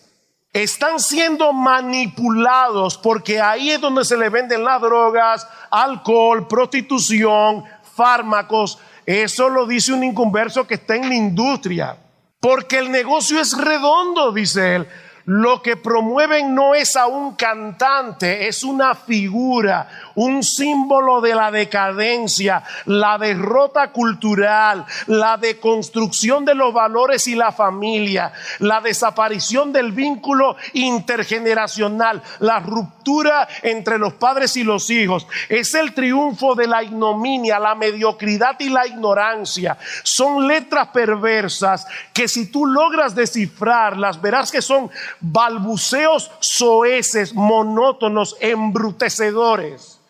Están 0.53 0.99
siendo 0.99 1.53
manipulados 1.53 2.97
porque 2.97 3.39
ahí 3.39 3.71
es 3.71 3.79
donde 3.79 4.03
se 4.03 4.17
le 4.17 4.29
venden 4.29 4.63
las 4.63 4.81
drogas, 4.81 5.47
alcohol, 5.69 6.47
prostitución, 6.47 7.63
fármacos. 7.95 8.77
Eso 9.05 9.49
lo 9.49 9.65
dice 9.65 9.93
un 9.93 10.03
inconverso 10.03 10.67
que 10.67 10.75
está 10.75 10.95
en 10.95 11.09
la 11.09 11.15
industria. 11.15 11.97
Porque 12.39 12.79
el 12.79 12.91
negocio 12.91 13.39
es 13.39 13.55
redondo, 13.57 14.31
dice 14.31 14.75
él. 14.75 14.87
Lo 15.25 15.61
que 15.61 15.77
promueven 15.77 16.55
no 16.55 16.73
es 16.73 16.95
a 16.95 17.07
un 17.07 17.35
cantante, 17.35 18.47
es 18.47 18.63
una 18.63 18.95
figura, 18.95 19.87
un 20.15 20.43
símbolo 20.43 21.21
de 21.21 21.35
la 21.35 21.51
decadencia, 21.51 22.63
la 22.85 23.17
derrota 23.17 23.91
cultural, 23.91 24.85
la 25.07 25.37
deconstrucción 25.37 26.45
de 26.45 26.55
los 26.55 26.73
valores 26.73 27.27
y 27.27 27.35
la 27.35 27.51
familia, 27.51 28.33
la 28.59 28.81
desaparición 28.81 29.71
del 29.71 29.91
vínculo 29.91 30.55
intergeneracional, 30.73 32.21
la 32.39 32.59
ruptura 32.59 33.47
entre 33.61 33.97
los 33.97 34.13
padres 34.13 34.57
y 34.57 34.63
los 34.63 34.89
hijos. 34.89 35.27
Es 35.49 35.73
el 35.73 35.93
triunfo 35.93 36.55
de 36.55 36.67
la 36.67 36.83
ignominia, 36.83 37.59
la 37.59 37.75
mediocridad 37.75 38.59
y 38.59 38.69
la 38.69 38.87
ignorancia. 38.87 39.77
Son 40.03 40.47
letras 40.47 40.87
perversas 40.89 41.85
que 42.13 42.27
si 42.27 42.51
tú 42.51 42.65
logras 42.65 43.15
descifrarlas, 43.15 44.21
verás 44.21 44.51
que 44.51 44.61
son 44.61 44.89
balbuceos 45.21 46.31
soeces, 46.39 47.33
monótonos, 47.33 48.35
embrutecedores. 48.39 50.01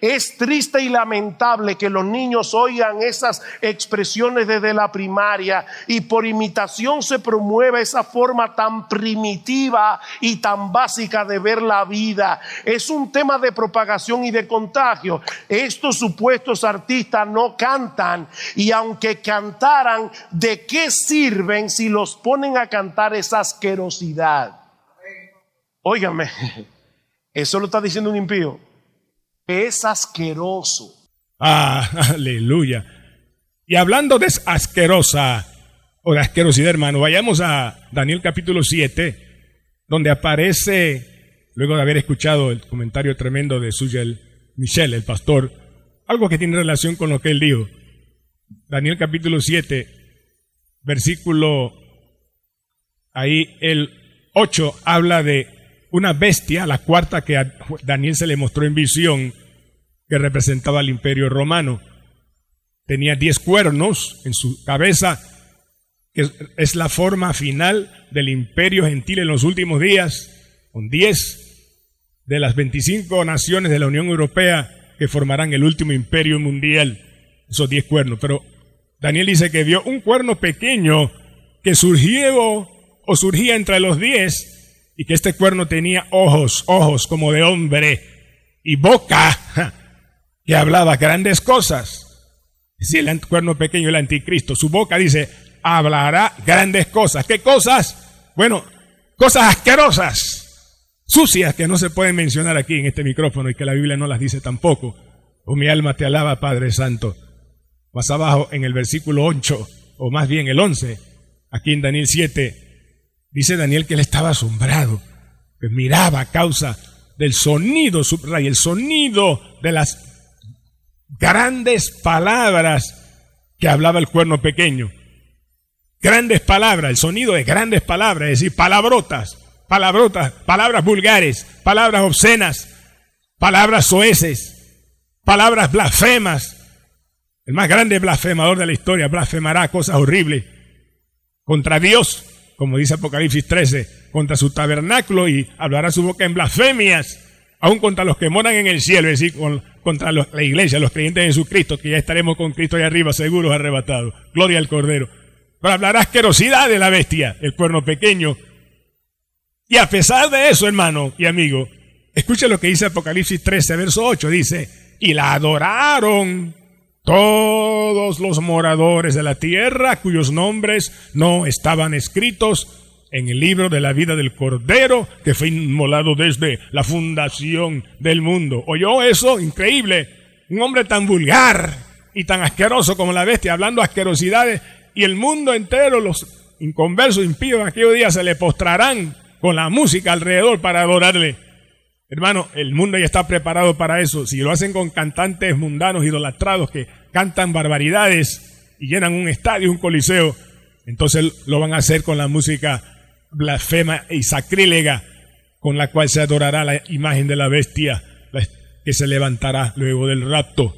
Es 0.00 0.38
triste 0.38 0.80
y 0.80 0.88
lamentable 0.88 1.76
que 1.76 1.90
los 1.90 2.04
niños 2.04 2.54
oigan 2.54 3.02
esas 3.02 3.42
expresiones 3.60 4.46
desde 4.46 4.72
la 4.72 4.90
primaria 4.90 5.66
y 5.86 6.00
por 6.00 6.26
imitación 6.26 7.02
se 7.02 7.18
promueve 7.18 7.82
esa 7.82 8.02
forma 8.02 8.54
tan 8.54 8.88
primitiva 8.88 10.00
y 10.20 10.36
tan 10.36 10.72
básica 10.72 11.26
de 11.26 11.38
ver 11.38 11.60
la 11.60 11.84
vida. 11.84 12.40
Es 12.64 12.88
un 12.88 13.12
tema 13.12 13.38
de 13.38 13.52
propagación 13.52 14.24
y 14.24 14.30
de 14.30 14.48
contagio. 14.48 15.20
Estos 15.46 15.98
supuestos 15.98 16.64
artistas 16.64 17.28
no 17.28 17.54
cantan 17.54 18.26
y 18.54 18.72
aunque 18.72 19.20
cantaran, 19.20 20.10
¿de 20.30 20.64
qué 20.64 20.90
sirven 20.90 21.68
si 21.68 21.90
los 21.90 22.16
ponen 22.16 22.56
a 22.56 22.68
cantar 22.68 23.14
esa 23.14 23.40
asquerosidad? 23.40 24.59
Óigame, 25.82 26.28
eso 27.34 27.58
lo 27.58 27.66
está 27.66 27.80
diciendo 27.80 28.10
un 28.10 28.16
impío. 28.16 28.60
Es 29.46 29.84
asqueroso. 29.84 30.94
Ah, 31.38 31.88
aleluya. 32.14 32.86
Y 33.66 33.76
hablando 33.76 34.18
de 34.18 34.26
asquerosa 34.46 35.46
o 36.02 36.12
de 36.12 36.20
asquerosidad, 36.20 36.70
hermano, 36.70 37.00
vayamos 37.00 37.40
a 37.40 37.88
Daniel 37.92 38.20
capítulo 38.20 38.62
7, 38.62 39.16
donde 39.86 40.10
aparece, 40.10 41.48
luego 41.54 41.76
de 41.76 41.82
haber 41.82 41.96
escuchado 41.96 42.50
el 42.50 42.60
comentario 42.66 43.16
tremendo 43.16 43.60
de 43.60 43.72
Suyel 43.72 44.20
Michel, 44.56 44.92
el 44.92 45.04
pastor, 45.04 45.52
algo 46.06 46.28
que 46.28 46.38
tiene 46.38 46.56
relación 46.56 46.96
con 46.96 47.10
lo 47.10 47.20
que 47.20 47.30
él 47.30 47.40
dijo. 47.40 47.68
Daniel 48.68 48.98
capítulo 48.98 49.40
7, 49.40 49.88
versículo 50.82 51.72
ahí 53.12 53.56
el 53.60 53.90
8 54.34 54.74
habla 54.84 55.22
de 55.22 55.59
una 55.90 56.12
bestia, 56.12 56.66
la 56.66 56.78
cuarta 56.78 57.22
que 57.22 57.36
a 57.36 57.52
Daniel 57.82 58.16
se 58.16 58.26
le 58.26 58.36
mostró 58.36 58.64
en 58.64 58.74
visión, 58.74 59.34
que 60.08 60.18
representaba 60.18 60.80
al 60.80 60.88
imperio 60.88 61.28
romano. 61.28 61.80
Tenía 62.86 63.14
diez 63.14 63.38
cuernos 63.38 64.20
en 64.24 64.34
su 64.34 64.64
cabeza, 64.64 65.20
que 66.12 66.28
es 66.56 66.74
la 66.74 66.88
forma 66.88 67.32
final 67.32 68.06
del 68.10 68.28
imperio 68.28 68.84
gentil 68.86 69.20
en 69.20 69.28
los 69.28 69.44
últimos 69.44 69.80
días, 69.80 70.30
con 70.72 70.88
diez 70.88 71.46
de 72.26 72.40
las 72.40 72.54
25 72.54 73.24
naciones 73.24 73.70
de 73.70 73.78
la 73.78 73.86
Unión 73.86 74.08
Europea 74.08 74.94
que 74.98 75.08
formarán 75.08 75.52
el 75.52 75.64
último 75.64 75.92
imperio 75.92 76.38
mundial, 76.38 77.00
esos 77.48 77.70
diez 77.70 77.84
cuernos. 77.84 78.18
Pero 78.20 78.44
Daniel 79.00 79.26
dice 79.26 79.50
que 79.50 79.64
vio 79.64 79.82
un 79.82 80.00
cuerno 80.00 80.38
pequeño 80.38 81.10
que 81.62 81.74
surgió 81.74 82.68
o 83.06 83.16
surgía 83.16 83.56
entre 83.56 83.80
los 83.80 83.98
diez 83.98 84.59
y 85.00 85.06
que 85.06 85.14
este 85.14 85.32
cuerno 85.32 85.66
tenía 85.66 86.06
ojos, 86.10 86.62
ojos 86.66 87.06
como 87.06 87.32
de 87.32 87.42
hombre 87.42 88.02
y 88.62 88.76
boca 88.76 89.72
que 90.44 90.54
hablaba 90.54 90.98
grandes 90.98 91.40
cosas. 91.40 92.28
Si 92.78 92.98
el 92.98 93.18
cuerno 93.26 93.56
pequeño, 93.56 93.88
el 93.88 93.94
anticristo, 93.94 94.54
su 94.54 94.68
boca 94.68 94.98
dice, 94.98 95.30
hablará 95.62 96.34
grandes 96.44 96.88
cosas. 96.88 97.24
¿Qué 97.24 97.38
cosas? 97.38 98.30
Bueno, 98.36 98.62
cosas 99.16 99.44
asquerosas, 99.56 100.76
sucias 101.06 101.54
que 101.54 101.66
no 101.66 101.78
se 101.78 101.88
pueden 101.88 102.16
mencionar 102.16 102.58
aquí 102.58 102.74
en 102.74 102.84
este 102.84 103.02
micrófono 103.02 103.48
y 103.48 103.54
que 103.54 103.64
la 103.64 103.72
Biblia 103.72 103.96
no 103.96 104.06
las 104.06 104.20
dice 104.20 104.42
tampoco. 104.42 104.98
Oh, 105.46 105.56
mi 105.56 105.68
alma 105.68 105.94
te 105.96 106.04
alaba, 106.04 106.40
Padre 106.40 106.72
Santo. 106.72 107.16
Más 107.94 108.10
abajo 108.10 108.50
en 108.52 108.64
el 108.64 108.74
versículo 108.74 109.24
8, 109.24 109.66
o 109.96 110.10
más 110.10 110.28
bien 110.28 110.48
el 110.48 110.60
11, 110.60 110.98
aquí 111.50 111.72
en 111.72 111.80
Daniel 111.80 112.06
7, 112.06 112.69
Dice 113.30 113.56
Daniel 113.56 113.86
que 113.86 113.94
él 113.94 114.00
estaba 114.00 114.30
asombrado, 114.30 115.00
que 115.60 115.68
miraba 115.68 116.20
a 116.20 116.30
causa 116.30 116.76
del 117.16 117.32
sonido, 117.32 118.02
el 118.38 118.56
sonido 118.56 119.58
de 119.62 119.72
las 119.72 119.98
grandes 121.08 121.90
palabras 122.02 122.96
que 123.58 123.68
hablaba 123.68 123.98
el 123.98 124.08
cuerno 124.08 124.40
pequeño. 124.40 124.90
Grandes 126.00 126.40
palabras, 126.40 126.90
el 126.90 126.96
sonido 126.96 127.34
de 127.34 127.44
grandes 127.44 127.82
palabras, 127.82 128.30
es 128.30 128.40
decir, 128.40 128.56
palabrotas, 128.56 129.38
palabrotas, 129.68 130.32
palabras 130.32 130.82
vulgares, 130.82 131.46
palabras 131.62 132.02
obscenas, 132.02 132.68
palabras 133.38 133.86
soeces, 133.86 134.80
palabras 135.24 135.70
blasfemas. 135.70 136.56
El 137.44 137.54
más 137.54 137.68
grande 137.68 137.98
blasfemador 137.98 138.58
de 138.58 138.66
la 138.66 138.72
historia 138.72 139.08
blasfemará 139.08 139.68
cosas 139.68 139.96
horribles 139.96 140.44
contra 141.44 141.78
Dios 141.78 142.29
como 142.60 142.76
dice 142.76 142.92
Apocalipsis 142.92 143.46
13, 143.46 143.88
contra 144.12 144.36
su 144.36 144.50
tabernáculo 144.50 145.30
y 145.30 145.48
hablará 145.56 145.90
su 145.90 146.02
boca 146.02 146.26
en 146.26 146.34
blasfemias, 146.34 147.18
aún 147.58 147.78
contra 147.78 148.04
los 148.04 148.18
que 148.18 148.28
moran 148.28 148.54
en 148.54 148.66
el 148.66 148.82
cielo, 148.82 149.08
es 149.08 149.18
decir, 149.18 149.40
contra 149.82 150.12
la 150.12 150.42
iglesia, 150.42 150.78
los 150.78 150.92
creyentes 150.92 151.22
de 151.22 151.28
Jesucristo, 151.28 151.78
que 151.78 151.88
ya 151.88 151.96
estaremos 151.96 152.36
con 152.36 152.52
Cristo 152.52 152.76
ahí 152.76 152.82
arriba, 152.82 153.14
seguros 153.14 153.50
arrebatados. 153.50 154.12
Gloria 154.34 154.58
al 154.58 154.68
Cordero. 154.68 155.08
Pero 155.58 155.72
hablará 155.72 156.00
asquerosidad 156.00 156.68
de 156.68 156.78
la 156.78 156.90
bestia, 156.90 157.38
el 157.40 157.54
cuerno 157.54 157.82
pequeño. 157.82 158.36
Y 159.66 159.78
a 159.78 159.88
pesar 159.88 160.28
de 160.28 160.50
eso, 160.50 160.66
hermano 160.66 161.14
y 161.16 161.24
amigo, 161.24 161.66
escuche 162.14 162.46
lo 162.46 162.60
que 162.60 162.66
dice 162.66 162.84
Apocalipsis 162.84 163.42
13, 163.42 163.76
verso 163.76 164.04
8, 164.04 164.28
dice, 164.28 164.68
y 164.98 165.14
la 165.14 165.32
adoraron 165.32 166.54
todos 167.02 168.20
los 168.20 168.40
moradores 168.40 169.14
de 169.14 169.22
la 169.22 169.34
tierra 169.34 169.96
cuyos 169.96 170.30
nombres 170.30 171.10
no 171.14 171.46
estaban 171.46 171.94
escritos 171.94 172.76
en 173.10 173.28
el 173.28 173.40
libro 173.40 173.68
de 173.68 173.80
la 173.80 173.92
vida 173.92 174.16
del 174.16 174.34
Cordero 174.34 175.08
que 175.24 175.34
fue 175.34 175.48
inmolado 175.48 176.14
desde 176.14 176.58
la 176.70 176.84
fundación 176.84 177.84
del 177.98 178.22
mundo. 178.22 178.62
¿Oyó 178.66 179.02
eso? 179.02 179.40
Increíble. 179.40 180.08
Un 180.48 180.62
hombre 180.62 180.84
tan 180.84 181.06
vulgar, 181.06 181.90
y 182.14 182.24
tan 182.24 182.42
asqueroso 182.42 182.96
como 182.96 183.12
la 183.12 183.24
bestia, 183.24 183.52
hablando 183.52 183.82
asquerosidades, 183.82 184.60
y 184.94 185.04
el 185.04 185.16
mundo 185.16 185.54
entero, 185.54 186.00
los 186.00 186.26
inconversos, 186.58 187.24
impíos, 187.24 187.66
aquellos 187.66 187.94
días 187.94 188.14
se 188.14 188.24
le 188.24 188.34
postrarán 188.34 189.16
con 189.40 189.56
la 189.56 189.68
música 189.68 190.12
alrededor 190.12 190.60
para 190.60 190.82
adorarle. 190.82 191.36
Hermano, 192.10 192.48
el 192.54 192.74
mundo 192.74 192.98
ya 192.98 193.04
está 193.04 193.28
preparado 193.28 193.76
para 193.76 194.00
eso. 194.00 194.26
Si 194.26 194.38
lo 194.38 194.50
hacen 194.50 194.72
con 194.72 194.90
cantantes 194.90 195.56
mundanos, 195.56 196.04
idolatrados, 196.04 196.70
que 196.70 196.88
cantan 197.12 197.52
barbaridades 197.52 198.74
y 198.80 198.88
llenan 198.88 199.12
un 199.12 199.28
estadio, 199.28 199.70
un 199.70 199.78
coliseo, 199.78 200.34
entonces 200.86 201.46
lo 201.46 201.60
van 201.60 201.72
a 201.72 201.76
hacer 201.76 202.02
con 202.02 202.18
la 202.18 202.26
música 202.26 202.82
blasfema 203.30 204.06
y 204.10 204.24
sacrílega 204.24 205.04
con 205.60 205.78
la 205.78 205.92
cual 205.92 206.08
se 206.08 206.20
adorará 206.20 206.64
la 206.64 206.82
imagen 206.88 207.28
de 207.28 207.36
la 207.36 207.48
bestia 207.48 208.02
que 208.84 208.92
se 208.92 209.06
levantará 209.06 209.72
luego 209.76 210.06
del 210.08 210.28
rapto. 210.28 210.74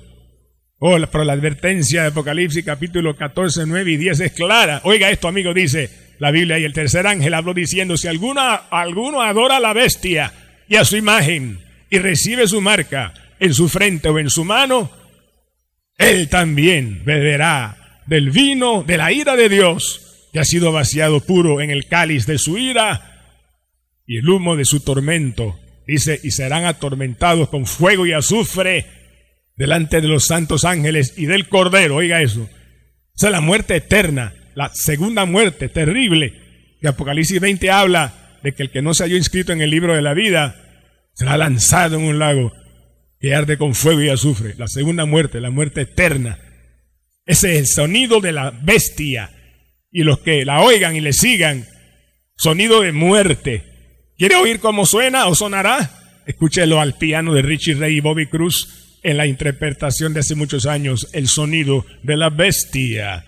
Oh, 0.79 0.99
pero 1.11 1.25
la 1.25 1.33
advertencia 1.33 2.03
de 2.03 2.09
Apocalipsis 2.09 2.65
capítulo 2.65 3.17
14, 3.17 3.65
9 3.67 3.93
y 3.93 3.97
10 3.97 4.21
es 4.21 4.33
clara. 4.33 4.81
Oiga 4.85 5.09
esto, 5.11 5.29
amigo, 5.29 5.55
dice 5.55 5.89
la 6.19 6.31
Biblia 6.31 6.59
y 6.59 6.65
el 6.65 6.73
tercer 6.73 7.07
ángel 7.07 7.33
habló 7.35 7.55
diciendo, 7.55 7.97
si 7.97 8.09
alguna, 8.09 8.55
alguno 8.55 9.23
adora 9.23 9.57
a 9.57 9.61
la 9.61 9.73
bestia 9.73 10.33
y 10.69 10.77
a 10.77 10.85
su 10.85 10.97
imagen 10.97 11.61
y 11.91 11.99
recibe 11.99 12.47
su 12.49 12.61
marca 12.61 13.15
en 13.39 13.55
su 13.55 13.69
frente 13.69 14.09
o 14.09 14.19
en 14.19 14.31
su 14.31 14.45
mano, 14.45 14.91
él 15.99 16.29
también 16.29 17.03
beberá 17.05 18.01
del 18.07 18.31
vino 18.31 18.83
de 18.83 18.97
la 18.97 19.13
ira 19.13 19.37
de 19.37 19.49
Dios 19.49 20.29
que 20.33 20.41
ha 20.41 20.45
sido 20.45 20.73
vaciado 20.73 21.21
puro 21.21 21.61
en 21.61 21.71
el 21.71 21.87
cáliz 21.87 22.27
de 22.27 22.39
su 22.39 22.57
ira 22.57 23.13
y 24.07 24.19
el 24.19 24.29
humo 24.29 24.57
de 24.57 24.65
su 24.65 24.81
tormento. 24.81 25.59
Dice, 25.87 26.19
y 26.23 26.31
serán 26.31 26.65
atormentados 26.65 27.49
con 27.49 27.67
fuego 27.67 28.07
y 28.07 28.13
azufre 28.13 28.87
delante 29.57 30.01
de 30.01 30.09
los 30.09 30.27
santos 30.27 30.65
ángeles 30.65 31.15
y 31.17 31.27
del 31.27 31.49
Cordero. 31.49 31.97
Oiga 31.97 32.23
eso. 32.23 32.49
Esa 33.15 33.27
es 33.27 33.33
la 33.33 33.41
muerte 33.41 33.77
eterna, 33.77 34.33
la 34.55 34.71
segunda 34.73 35.25
muerte 35.25 35.69
terrible. 35.69 36.35
Que 36.81 36.89
Apocalipsis 36.89 37.41
20 37.41 37.71
habla 37.71 38.22
de 38.43 38.53
que 38.53 38.63
el 38.63 38.71
que 38.71 38.83
no 38.83 38.95
se 38.95 39.05
halló 39.05 39.17
inscrito 39.17 39.53
en 39.53 39.61
el 39.61 39.71
libro 39.71 39.95
de 39.95 40.03
la 40.03 40.15
vida 40.15 40.57
será 41.15 41.37
lanzado 41.37 41.97
en 41.99 42.05
un 42.05 42.19
lago 42.19 42.53
que 43.21 43.35
arde 43.35 43.57
con 43.57 43.75
fuego 43.75 44.03
y 44.03 44.09
azufre. 44.09 44.55
La 44.59 44.67
segunda 44.67 45.05
muerte, 45.05 45.41
la 45.41 45.51
muerte 45.51 45.83
eterna. 45.83 46.39
Ese 47.25 47.53
es 47.53 47.59
el 47.61 47.67
sonido 47.67 48.21
de 48.21 48.33
la 48.33 48.51
bestia. 48.51 49.31
Y 49.91 50.03
los 50.03 50.21
que 50.21 50.45
la 50.45 50.61
oigan 50.61 50.97
y 50.97 51.01
le 51.01 51.13
sigan, 51.13 51.67
sonido 52.37 52.81
de 52.81 52.93
muerte. 52.93 53.63
¿Quiere 54.17 54.37
oír 54.37 54.59
cómo 54.59 54.87
suena 54.87 55.27
o 55.27 55.35
sonará? 55.35 55.91
Escúchelo 56.27 56.81
al 56.81 56.95
piano 56.95 57.35
de 57.35 57.43
Richie 57.43 57.75
Ray 57.75 57.99
y 57.99 58.01
Bobby 58.01 58.27
Cruz 58.27 58.99
en 59.03 59.17
la 59.17 59.27
interpretación 59.27 60.15
de 60.15 60.21
hace 60.21 60.35
muchos 60.35 60.67
años, 60.67 61.09
el 61.13 61.29
sonido 61.29 61.85
de 62.03 62.17
la 62.17 62.31
bestia. 62.31 63.25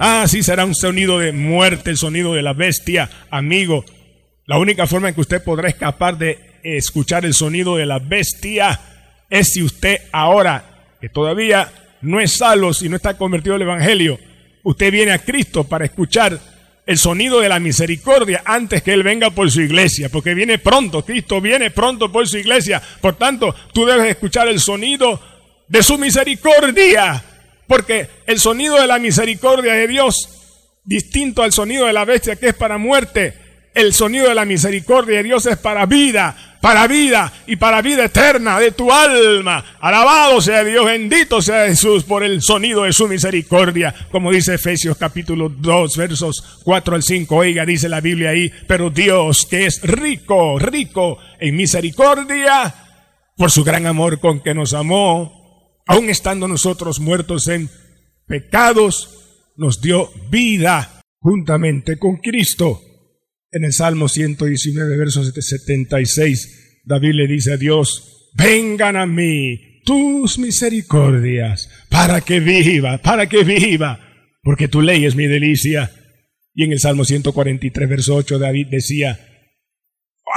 Ah, 0.00 0.26
sí, 0.28 0.44
será 0.44 0.64
un 0.64 0.76
sonido 0.76 1.18
de 1.18 1.32
muerte, 1.32 1.90
el 1.90 1.96
sonido 1.96 2.32
de 2.32 2.42
la 2.42 2.52
bestia, 2.52 3.10
amigo. 3.30 3.84
La 4.46 4.56
única 4.56 4.86
forma 4.86 5.08
en 5.08 5.14
que 5.16 5.22
usted 5.22 5.42
podrá 5.42 5.68
escapar 5.68 6.16
de 6.16 6.38
escuchar 6.62 7.24
el 7.24 7.34
sonido 7.34 7.76
de 7.76 7.84
la 7.84 7.98
bestia 7.98 8.78
es 9.28 9.52
si 9.52 9.62
usted 9.62 10.02
ahora, 10.12 10.94
que 11.00 11.08
todavía 11.08 11.72
no 12.02 12.20
es 12.20 12.36
salvo, 12.36 12.72
si 12.72 12.88
no 12.88 12.94
está 12.94 13.18
convertido 13.18 13.56
al 13.56 13.62
Evangelio, 13.62 14.20
usted 14.62 14.92
viene 14.92 15.10
a 15.10 15.18
Cristo 15.18 15.64
para 15.64 15.86
escuchar 15.86 16.38
el 16.86 16.96
sonido 16.96 17.40
de 17.40 17.48
la 17.48 17.58
misericordia 17.58 18.42
antes 18.44 18.84
que 18.84 18.92
Él 18.92 19.02
venga 19.02 19.30
por 19.30 19.50
su 19.50 19.60
iglesia, 19.62 20.08
porque 20.10 20.32
viene 20.32 20.58
pronto, 20.58 21.04
Cristo 21.04 21.40
viene 21.40 21.72
pronto 21.72 22.10
por 22.12 22.28
su 22.28 22.38
iglesia. 22.38 22.80
Por 23.00 23.16
tanto, 23.16 23.52
tú 23.74 23.84
debes 23.84 24.06
escuchar 24.06 24.46
el 24.46 24.60
sonido 24.60 25.20
de 25.66 25.82
su 25.82 25.98
misericordia 25.98 27.24
porque 27.68 28.08
el 28.26 28.40
sonido 28.40 28.80
de 28.80 28.88
la 28.88 28.98
misericordia 28.98 29.74
de 29.74 29.86
Dios, 29.86 30.28
distinto 30.84 31.42
al 31.42 31.52
sonido 31.52 31.86
de 31.86 31.92
la 31.92 32.04
bestia 32.04 32.36
que 32.36 32.48
es 32.48 32.54
para 32.54 32.78
muerte, 32.78 33.34
el 33.74 33.92
sonido 33.92 34.28
de 34.28 34.34
la 34.34 34.44
misericordia 34.44 35.18
de 35.18 35.22
Dios 35.22 35.46
es 35.46 35.58
para 35.58 35.86
vida, 35.86 36.58
para 36.60 36.86
vida 36.86 37.32
y 37.46 37.56
para 37.56 37.82
vida 37.82 38.06
eterna 38.06 38.58
de 38.58 38.72
tu 38.72 38.90
alma. 38.90 39.64
Alabado 39.80 40.40
sea 40.40 40.64
Dios, 40.64 40.84
bendito 40.84 41.40
sea 41.40 41.66
Jesús 41.66 42.04
por 42.04 42.24
el 42.24 42.42
sonido 42.42 42.84
de 42.84 42.92
su 42.92 43.06
misericordia. 43.06 43.94
Como 44.10 44.32
dice 44.32 44.54
Efesios 44.54 44.96
capítulo 44.96 45.48
2 45.48 45.96
versos 45.96 46.60
4 46.64 46.94
al 46.96 47.02
5. 47.02 47.36
Oiga, 47.36 47.64
dice 47.64 47.88
la 47.88 48.00
Biblia 48.00 48.30
ahí, 48.30 48.50
pero 48.66 48.90
Dios 48.90 49.46
que 49.46 49.66
es 49.66 49.80
rico, 49.82 50.58
rico 50.58 51.18
en 51.38 51.54
misericordia, 51.54 52.74
por 53.36 53.50
su 53.50 53.62
gran 53.62 53.86
amor 53.86 54.18
con 54.18 54.40
que 54.40 54.54
nos 54.54 54.74
amó, 54.74 55.37
aun 55.88 56.10
estando 56.10 56.46
nosotros 56.46 57.00
muertos 57.00 57.48
en 57.48 57.68
pecados, 58.26 59.52
nos 59.56 59.80
dio 59.80 60.10
vida 60.30 61.00
juntamente 61.18 61.98
con 61.98 62.18
Cristo. 62.18 62.80
En 63.50 63.64
el 63.64 63.72
Salmo 63.72 64.08
119, 64.08 64.96
versos 64.98 65.32
76, 65.34 66.82
David 66.84 67.12
le 67.14 67.26
dice 67.26 67.54
a 67.54 67.56
Dios, 67.56 68.30
vengan 68.34 68.96
a 68.96 69.06
mí 69.06 69.80
tus 69.84 70.38
misericordias, 70.38 71.70
para 71.88 72.20
que 72.20 72.40
viva, 72.40 72.98
para 72.98 73.26
que 73.26 73.42
viva, 73.42 73.98
porque 74.42 74.68
tu 74.68 74.82
ley 74.82 75.06
es 75.06 75.16
mi 75.16 75.26
delicia. 75.26 75.90
Y 76.54 76.64
en 76.64 76.72
el 76.72 76.80
Salmo 76.80 77.06
143, 77.06 77.88
verso 77.88 78.14
8, 78.14 78.38
David 78.38 78.66
decía, 78.70 79.18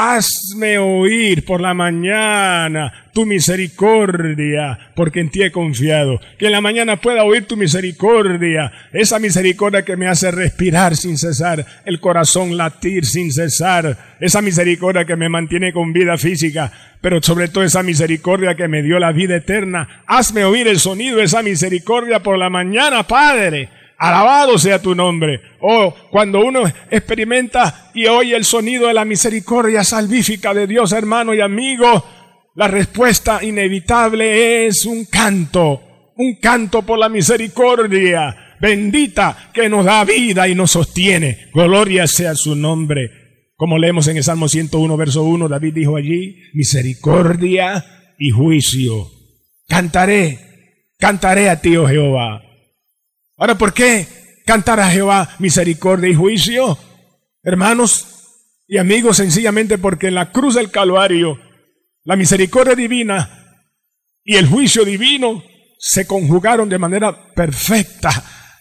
Hazme 0.03 0.79
oír 0.79 1.45
por 1.45 1.61
la 1.61 1.75
mañana 1.75 2.91
tu 3.13 3.23
misericordia, 3.23 4.79
porque 4.95 5.19
en 5.19 5.29
ti 5.29 5.43
he 5.43 5.51
confiado. 5.51 6.19
Que 6.39 6.47
en 6.47 6.53
la 6.53 6.59
mañana 6.59 6.95
pueda 6.95 7.23
oír 7.23 7.45
tu 7.45 7.55
misericordia, 7.55 8.71
esa 8.93 9.19
misericordia 9.19 9.83
que 9.83 9.97
me 9.97 10.07
hace 10.07 10.31
respirar 10.31 10.95
sin 10.95 11.19
cesar, 11.19 11.63
el 11.85 11.99
corazón 11.99 12.57
latir 12.57 13.05
sin 13.05 13.31
cesar, 13.31 14.15
esa 14.19 14.41
misericordia 14.41 15.05
que 15.05 15.15
me 15.15 15.29
mantiene 15.29 15.71
con 15.71 15.93
vida 15.93 16.17
física, 16.17 16.71
pero 16.99 17.21
sobre 17.21 17.49
todo 17.49 17.63
esa 17.63 17.83
misericordia 17.83 18.55
que 18.55 18.67
me 18.67 18.81
dio 18.81 18.97
la 18.97 19.11
vida 19.11 19.35
eterna. 19.35 19.87
Hazme 20.07 20.45
oír 20.45 20.67
el 20.67 20.79
sonido 20.79 21.17
de 21.17 21.25
esa 21.25 21.43
misericordia 21.43 22.23
por 22.23 22.39
la 22.39 22.49
mañana, 22.49 23.03
Padre 23.03 23.69
Alabado 24.01 24.57
sea 24.57 24.81
tu 24.81 24.95
nombre. 24.95 25.39
Oh, 25.59 25.93
cuando 26.09 26.43
uno 26.43 26.63
experimenta 26.89 27.91
y 27.93 28.07
oye 28.07 28.35
el 28.35 28.45
sonido 28.45 28.87
de 28.87 28.95
la 28.95 29.05
misericordia 29.05 29.83
salvífica 29.83 30.55
de 30.55 30.65
Dios, 30.65 30.91
hermano 30.91 31.35
y 31.35 31.41
amigo, 31.41 32.03
la 32.55 32.67
respuesta 32.67 33.43
inevitable 33.43 34.65
es 34.65 34.85
un 34.85 35.05
canto, 35.05 36.11
un 36.15 36.39
canto 36.41 36.81
por 36.81 36.97
la 36.97 37.09
misericordia 37.09 38.55
bendita 38.59 39.51
que 39.53 39.69
nos 39.69 39.85
da 39.85 40.03
vida 40.03 40.47
y 40.47 40.55
nos 40.55 40.71
sostiene. 40.71 41.49
Gloria 41.53 42.07
sea 42.07 42.33
su 42.33 42.55
nombre. 42.55 43.11
Como 43.55 43.77
leemos 43.77 44.07
en 44.07 44.17
el 44.17 44.23
Salmo 44.23 44.47
101, 44.47 44.97
verso 44.97 45.21
1, 45.21 45.47
David 45.47 45.75
dijo 45.75 45.95
allí, 45.95 46.37
misericordia 46.55 47.85
y 48.17 48.31
juicio. 48.31 49.11
Cantaré, 49.67 50.39
cantaré 50.97 51.51
a 51.51 51.61
ti, 51.61 51.77
oh 51.77 51.87
Jehová 51.87 52.41
Ahora, 53.41 53.55
¿por 53.55 53.73
qué 53.73 54.05
cantar 54.45 54.79
a 54.79 54.91
Jehová 54.91 55.27
misericordia 55.39 56.07
y 56.07 56.13
juicio? 56.13 56.77
Hermanos 57.41 58.05
y 58.67 58.77
amigos, 58.77 59.17
sencillamente 59.17 59.79
porque 59.79 60.09
en 60.09 60.13
la 60.13 60.31
cruz 60.31 60.53
del 60.53 60.69
Calvario 60.69 61.39
la 62.03 62.15
misericordia 62.15 62.75
divina 62.75 63.65
y 64.23 64.35
el 64.35 64.45
juicio 64.45 64.85
divino 64.85 65.43
se 65.79 66.05
conjugaron 66.05 66.69
de 66.69 66.77
manera 66.77 67.33
perfecta 67.33 68.11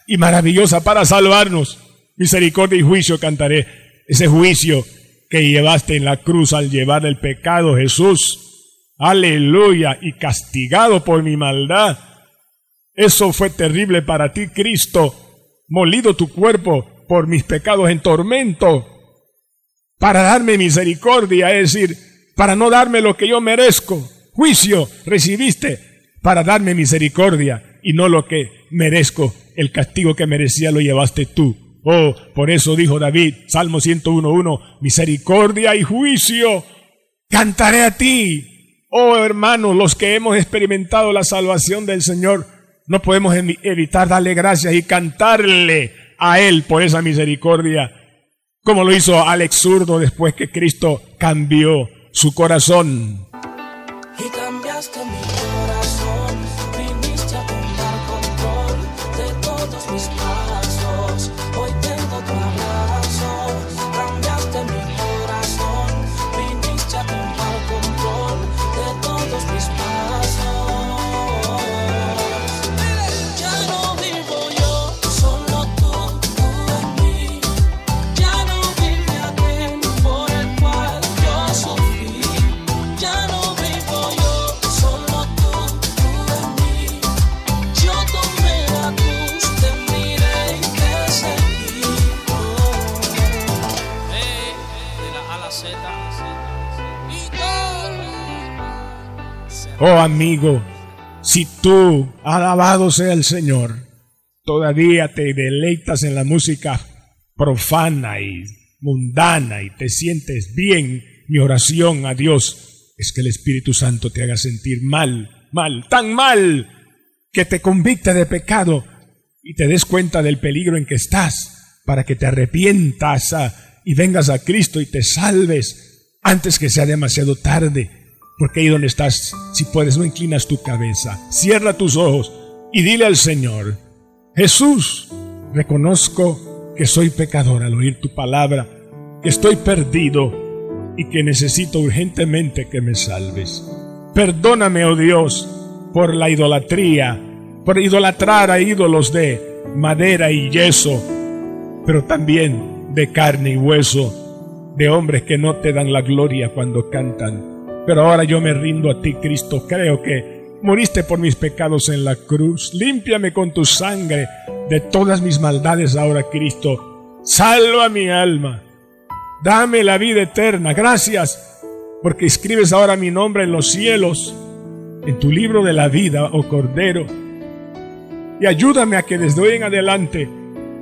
y 0.06 0.16
maravillosa 0.16 0.82
para 0.82 1.04
salvarnos. 1.04 1.78
Misericordia 2.16 2.78
y 2.78 2.82
juicio 2.82 3.20
cantaré. 3.20 3.66
Ese 4.08 4.28
juicio 4.28 4.82
que 5.28 5.46
llevaste 5.46 5.96
en 5.96 6.06
la 6.06 6.16
cruz 6.16 6.54
al 6.54 6.70
llevar 6.70 7.04
el 7.04 7.18
pecado, 7.18 7.76
Jesús. 7.76 8.72
Aleluya. 8.96 9.98
Y 10.00 10.14
castigado 10.14 11.04
por 11.04 11.22
mi 11.22 11.36
maldad 11.36 11.98
eso 13.00 13.32
fue 13.32 13.48
terrible 13.48 14.02
para 14.02 14.34
ti, 14.34 14.48
Cristo, 14.48 15.14
molido 15.68 16.14
tu 16.14 16.28
cuerpo 16.28 16.86
por 17.08 17.26
mis 17.26 17.44
pecados 17.44 17.88
en 17.88 18.00
tormento, 18.00 18.86
para 19.98 20.20
darme 20.20 20.58
misericordia, 20.58 21.50
es 21.56 21.72
decir, 21.72 21.96
para 22.36 22.54
no 22.54 22.68
darme 22.68 23.00
lo 23.00 23.16
que 23.16 23.26
yo 23.26 23.40
merezco. 23.40 24.06
Juicio 24.34 24.86
recibiste 25.06 25.78
para 26.20 26.44
darme 26.44 26.74
misericordia 26.74 27.78
y 27.82 27.94
no 27.94 28.06
lo 28.06 28.26
que 28.26 28.66
merezco. 28.70 29.34
El 29.56 29.72
castigo 29.72 30.14
que 30.14 30.26
merecía 30.26 30.70
lo 30.70 30.80
llevaste 30.80 31.24
tú. 31.24 31.80
Oh, 31.82 32.14
por 32.34 32.50
eso 32.50 32.76
dijo 32.76 32.98
David, 32.98 33.34
Salmo 33.46 33.78
101.1, 33.78 34.78
misericordia 34.82 35.74
y 35.74 35.82
juicio, 35.84 36.66
cantaré 37.30 37.82
a 37.82 37.96
ti. 37.96 38.84
Oh 38.90 39.16
hermanos, 39.16 39.74
los 39.74 39.94
que 39.94 40.16
hemos 40.16 40.36
experimentado 40.36 41.14
la 41.14 41.24
salvación 41.24 41.86
del 41.86 42.02
Señor, 42.02 42.59
no 42.86 43.00
podemos 43.00 43.34
evitar 43.34 44.08
darle 44.08 44.34
gracias 44.34 44.74
y 44.74 44.82
cantarle 44.82 45.92
a 46.18 46.40
Él 46.40 46.64
por 46.64 46.82
esa 46.82 47.02
misericordia, 47.02 47.92
como 48.62 48.84
lo 48.84 48.94
hizo 48.94 49.26
Alex 49.26 49.56
Zurdo 49.56 49.98
después 49.98 50.34
que 50.34 50.50
Cristo 50.50 51.02
cambió 51.18 51.88
su 52.12 52.34
corazón. 52.34 53.26
Oh 99.82 99.98
amigo, 99.98 100.62
si 101.22 101.46
tú, 101.62 102.12
alabado 102.22 102.90
sea 102.90 103.14
el 103.14 103.24
Señor, 103.24 103.76
todavía 104.44 105.14
te 105.14 105.32
deleitas 105.32 106.02
en 106.02 106.14
la 106.14 106.22
música 106.22 106.78
profana 107.34 108.20
y 108.20 108.44
mundana 108.80 109.62
y 109.62 109.70
te 109.70 109.88
sientes 109.88 110.52
bien, 110.54 111.02
mi 111.28 111.38
oración 111.38 112.04
a 112.04 112.12
Dios 112.12 112.92
es 112.98 113.10
que 113.12 113.22
el 113.22 113.28
Espíritu 113.28 113.72
Santo 113.72 114.10
te 114.10 114.22
haga 114.22 114.36
sentir 114.36 114.82
mal, 114.82 115.30
mal, 115.50 115.86
tan 115.88 116.12
mal, 116.12 116.68
que 117.32 117.46
te 117.46 117.60
convicte 117.60 118.12
de 118.12 118.26
pecado 118.26 118.84
y 119.42 119.54
te 119.54 119.66
des 119.66 119.86
cuenta 119.86 120.22
del 120.22 120.40
peligro 120.40 120.76
en 120.76 120.84
que 120.84 120.96
estás, 120.96 121.80
para 121.86 122.04
que 122.04 122.16
te 122.16 122.26
arrepientas 122.26 123.32
ah, 123.32 123.80
y 123.86 123.94
vengas 123.94 124.28
a 124.28 124.40
Cristo 124.40 124.82
y 124.82 124.90
te 124.90 125.02
salves 125.02 126.18
antes 126.20 126.58
que 126.58 126.68
sea 126.68 126.84
demasiado 126.84 127.34
tarde. 127.34 127.99
Porque 128.40 128.60
ahí 128.60 128.68
donde 128.68 128.86
estás, 128.86 129.36
si 129.52 129.66
puedes, 129.66 129.98
no 129.98 130.04
inclinas 130.04 130.48
tu 130.48 130.62
cabeza, 130.62 131.20
cierra 131.30 131.74
tus 131.74 131.98
ojos 131.98 132.32
y 132.72 132.80
dile 132.80 133.04
al 133.04 133.16
Señor, 133.16 133.76
Jesús, 134.34 135.12
reconozco 135.52 136.72
que 136.74 136.86
soy 136.86 137.10
pecador 137.10 137.62
al 137.62 137.74
oír 137.74 138.00
tu 138.00 138.14
palabra, 138.14 138.66
que 139.22 139.28
estoy 139.28 139.56
perdido 139.56 140.32
y 140.96 141.10
que 141.10 141.22
necesito 141.22 141.80
urgentemente 141.80 142.66
que 142.70 142.80
me 142.80 142.94
salves. 142.94 143.62
Perdóname, 144.14 144.86
oh 144.86 144.96
Dios, 144.96 145.46
por 145.92 146.14
la 146.14 146.30
idolatría, 146.30 147.20
por 147.66 147.78
idolatrar 147.78 148.50
a 148.50 148.58
ídolos 148.58 149.12
de 149.12 149.62
madera 149.76 150.32
y 150.32 150.48
yeso, 150.48 151.82
pero 151.84 152.04
también 152.04 152.94
de 152.94 153.12
carne 153.12 153.50
y 153.50 153.56
hueso, 153.58 154.72
de 154.78 154.88
hombres 154.88 155.24
que 155.24 155.36
no 155.36 155.56
te 155.56 155.74
dan 155.74 155.92
la 155.92 156.00
gloria 156.00 156.54
cuando 156.54 156.88
cantan 156.88 157.59
pero 157.90 158.02
ahora 158.02 158.22
yo 158.22 158.40
me 158.40 158.54
rindo 158.54 158.88
a 158.88 159.02
ti, 159.02 159.14
Cristo. 159.14 159.66
Creo 159.66 160.00
que 160.00 160.58
moriste 160.62 161.02
por 161.02 161.18
mis 161.18 161.34
pecados 161.34 161.88
en 161.88 162.04
la 162.04 162.14
cruz. 162.14 162.72
Límpiame 162.72 163.32
con 163.32 163.52
tu 163.52 163.64
sangre 163.64 164.28
de 164.68 164.78
todas 164.78 165.20
mis 165.20 165.40
maldades 165.40 165.96
ahora, 165.96 166.22
Cristo. 166.30 167.18
Salva 167.24 167.88
mi 167.88 168.08
alma. 168.08 168.62
Dame 169.42 169.82
la 169.82 169.98
vida 169.98 170.22
eterna. 170.22 170.72
Gracias 170.72 171.60
porque 172.00 172.26
escribes 172.26 172.72
ahora 172.72 172.94
mi 172.94 173.10
nombre 173.10 173.42
en 173.42 173.50
los 173.50 173.72
cielos, 173.72 174.36
en 175.04 175.18
tu 175.18 175.32
libro 175.32 175.64
de 175.64 175.72
la 175.72 175.88
vida, 175.88 176.30
oh 176.32 176.44
Cordero. 176.44 177.06
Y 178.40 178.46
ayúdame 178.46 178.98
a 178.98 179.02
que 179.02 179.18
desde 179.18 179.42
hoy 179.42 179.54
en 179.56 179.64
adelante 179.64 180.28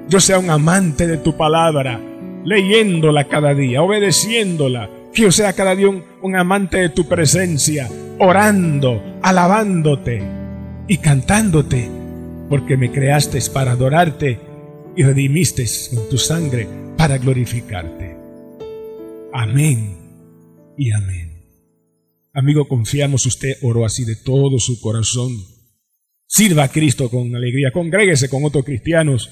yo 0.08 0.20
sea 0.20 0.38
un 0.38 0.50
amante 0.50 1.06
de 1.06 1.16
tu 1.16 1.38
palabra, 1.38 1.98
leyéndola 2.44 3.24
cada 3.24 3.54
día, 3.54 3.80
obedeciéndola, 3.82 4.90
que 5.14 5.22
yo 5.22 5.32
sea 5.32 5.54
cada 5.54 5.74
día 5.74 5.88
un, 5.88 6.07
amante 6.36 6.78
de 6.78 6.88
tu 6.90 7.08
presencia, 7.08 7.88
orando, 8.18 9.18
alabándote 9.22 10.22
y 10.86 10.98
cantándote, 10.98 11.88
porque 12.48 12.76
me 12.76 12.90
creaste 12.90 13.38
para 13.52 13.72
adorarte 13.72 14.40
y 14.96 15.02
redimiste 15.02 15.64
con 15.94 16.08
tu 16.08 16.18
sangre 16.18 16.66
para 16.96 17.18
glorificarte. 17.18 18.16
Amén 19.32 19.96
y 20.76 20.90
amén. 20.90 21.28
Amigo, 22.32 22.66
confiamos 22.68 23.26
usted 23.26 23.56
oró 23.62 23.84
así 23.84 24.04
de 24.04 24.16
todo 24.16 24.58
su 24.58 24.80
corazón. 24.80 25.32
Sirva 26.26 26.64
a 26.64 26.68
Cristo 26.68 27.10
con 27.10 27.34
alegría, 27.34 27.70
congréguese 27.72 28.28
con 28.28 28.44
otros 28.44 28.64
cristianos 28.64 29.30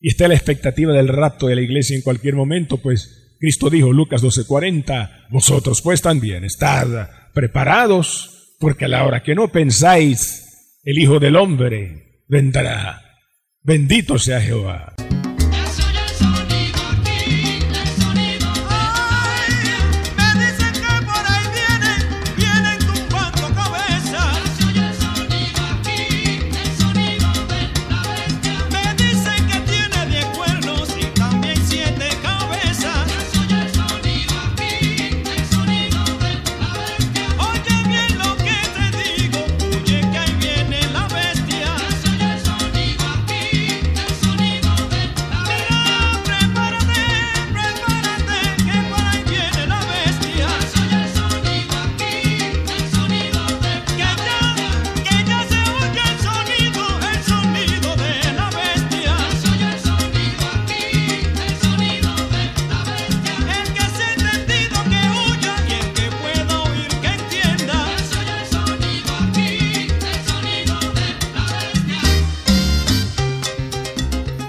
y 0.00 0.10
esté 0.10 0.24
a 0.26 0.28
la 0.28 0.34
expectativa 0.34 0.92
del 0.92 1.08
rapto 1.08 1.46
de 1.46 1.56
la 1.56 1.62
iglesia 1.62 1.96
en 1.96 2.02
cualquier 2.02 2.34
momento, 2.34 2.78
pues 2.78 3.25
Cristo 3.38 3.70
dijo, 3.70 3.92
Lucas 3.92 4.22
12:40, 4.22 5.28
vosotros 5.30 5.82
pues 5.82 6.02
también 6.02 6.44
estad 6.44 7.08
preparados, 7.32 8.54
porque 8.58 8.86
a 8.86 8.88
la 8.88 9.04
hora 9.04 9.22
que 9.22 9.34
no 9.34 9.48
pensáis, 9.48 10.78
el 10.84 10.98
Hijo 10.98 11.18
del 11.18 11.36
Hombre 11.36 12.22
vendrá. 12.28 13.02
Bendito 13.62 14.18
sea 14.18 14.40
Jehová. 14.40 14.94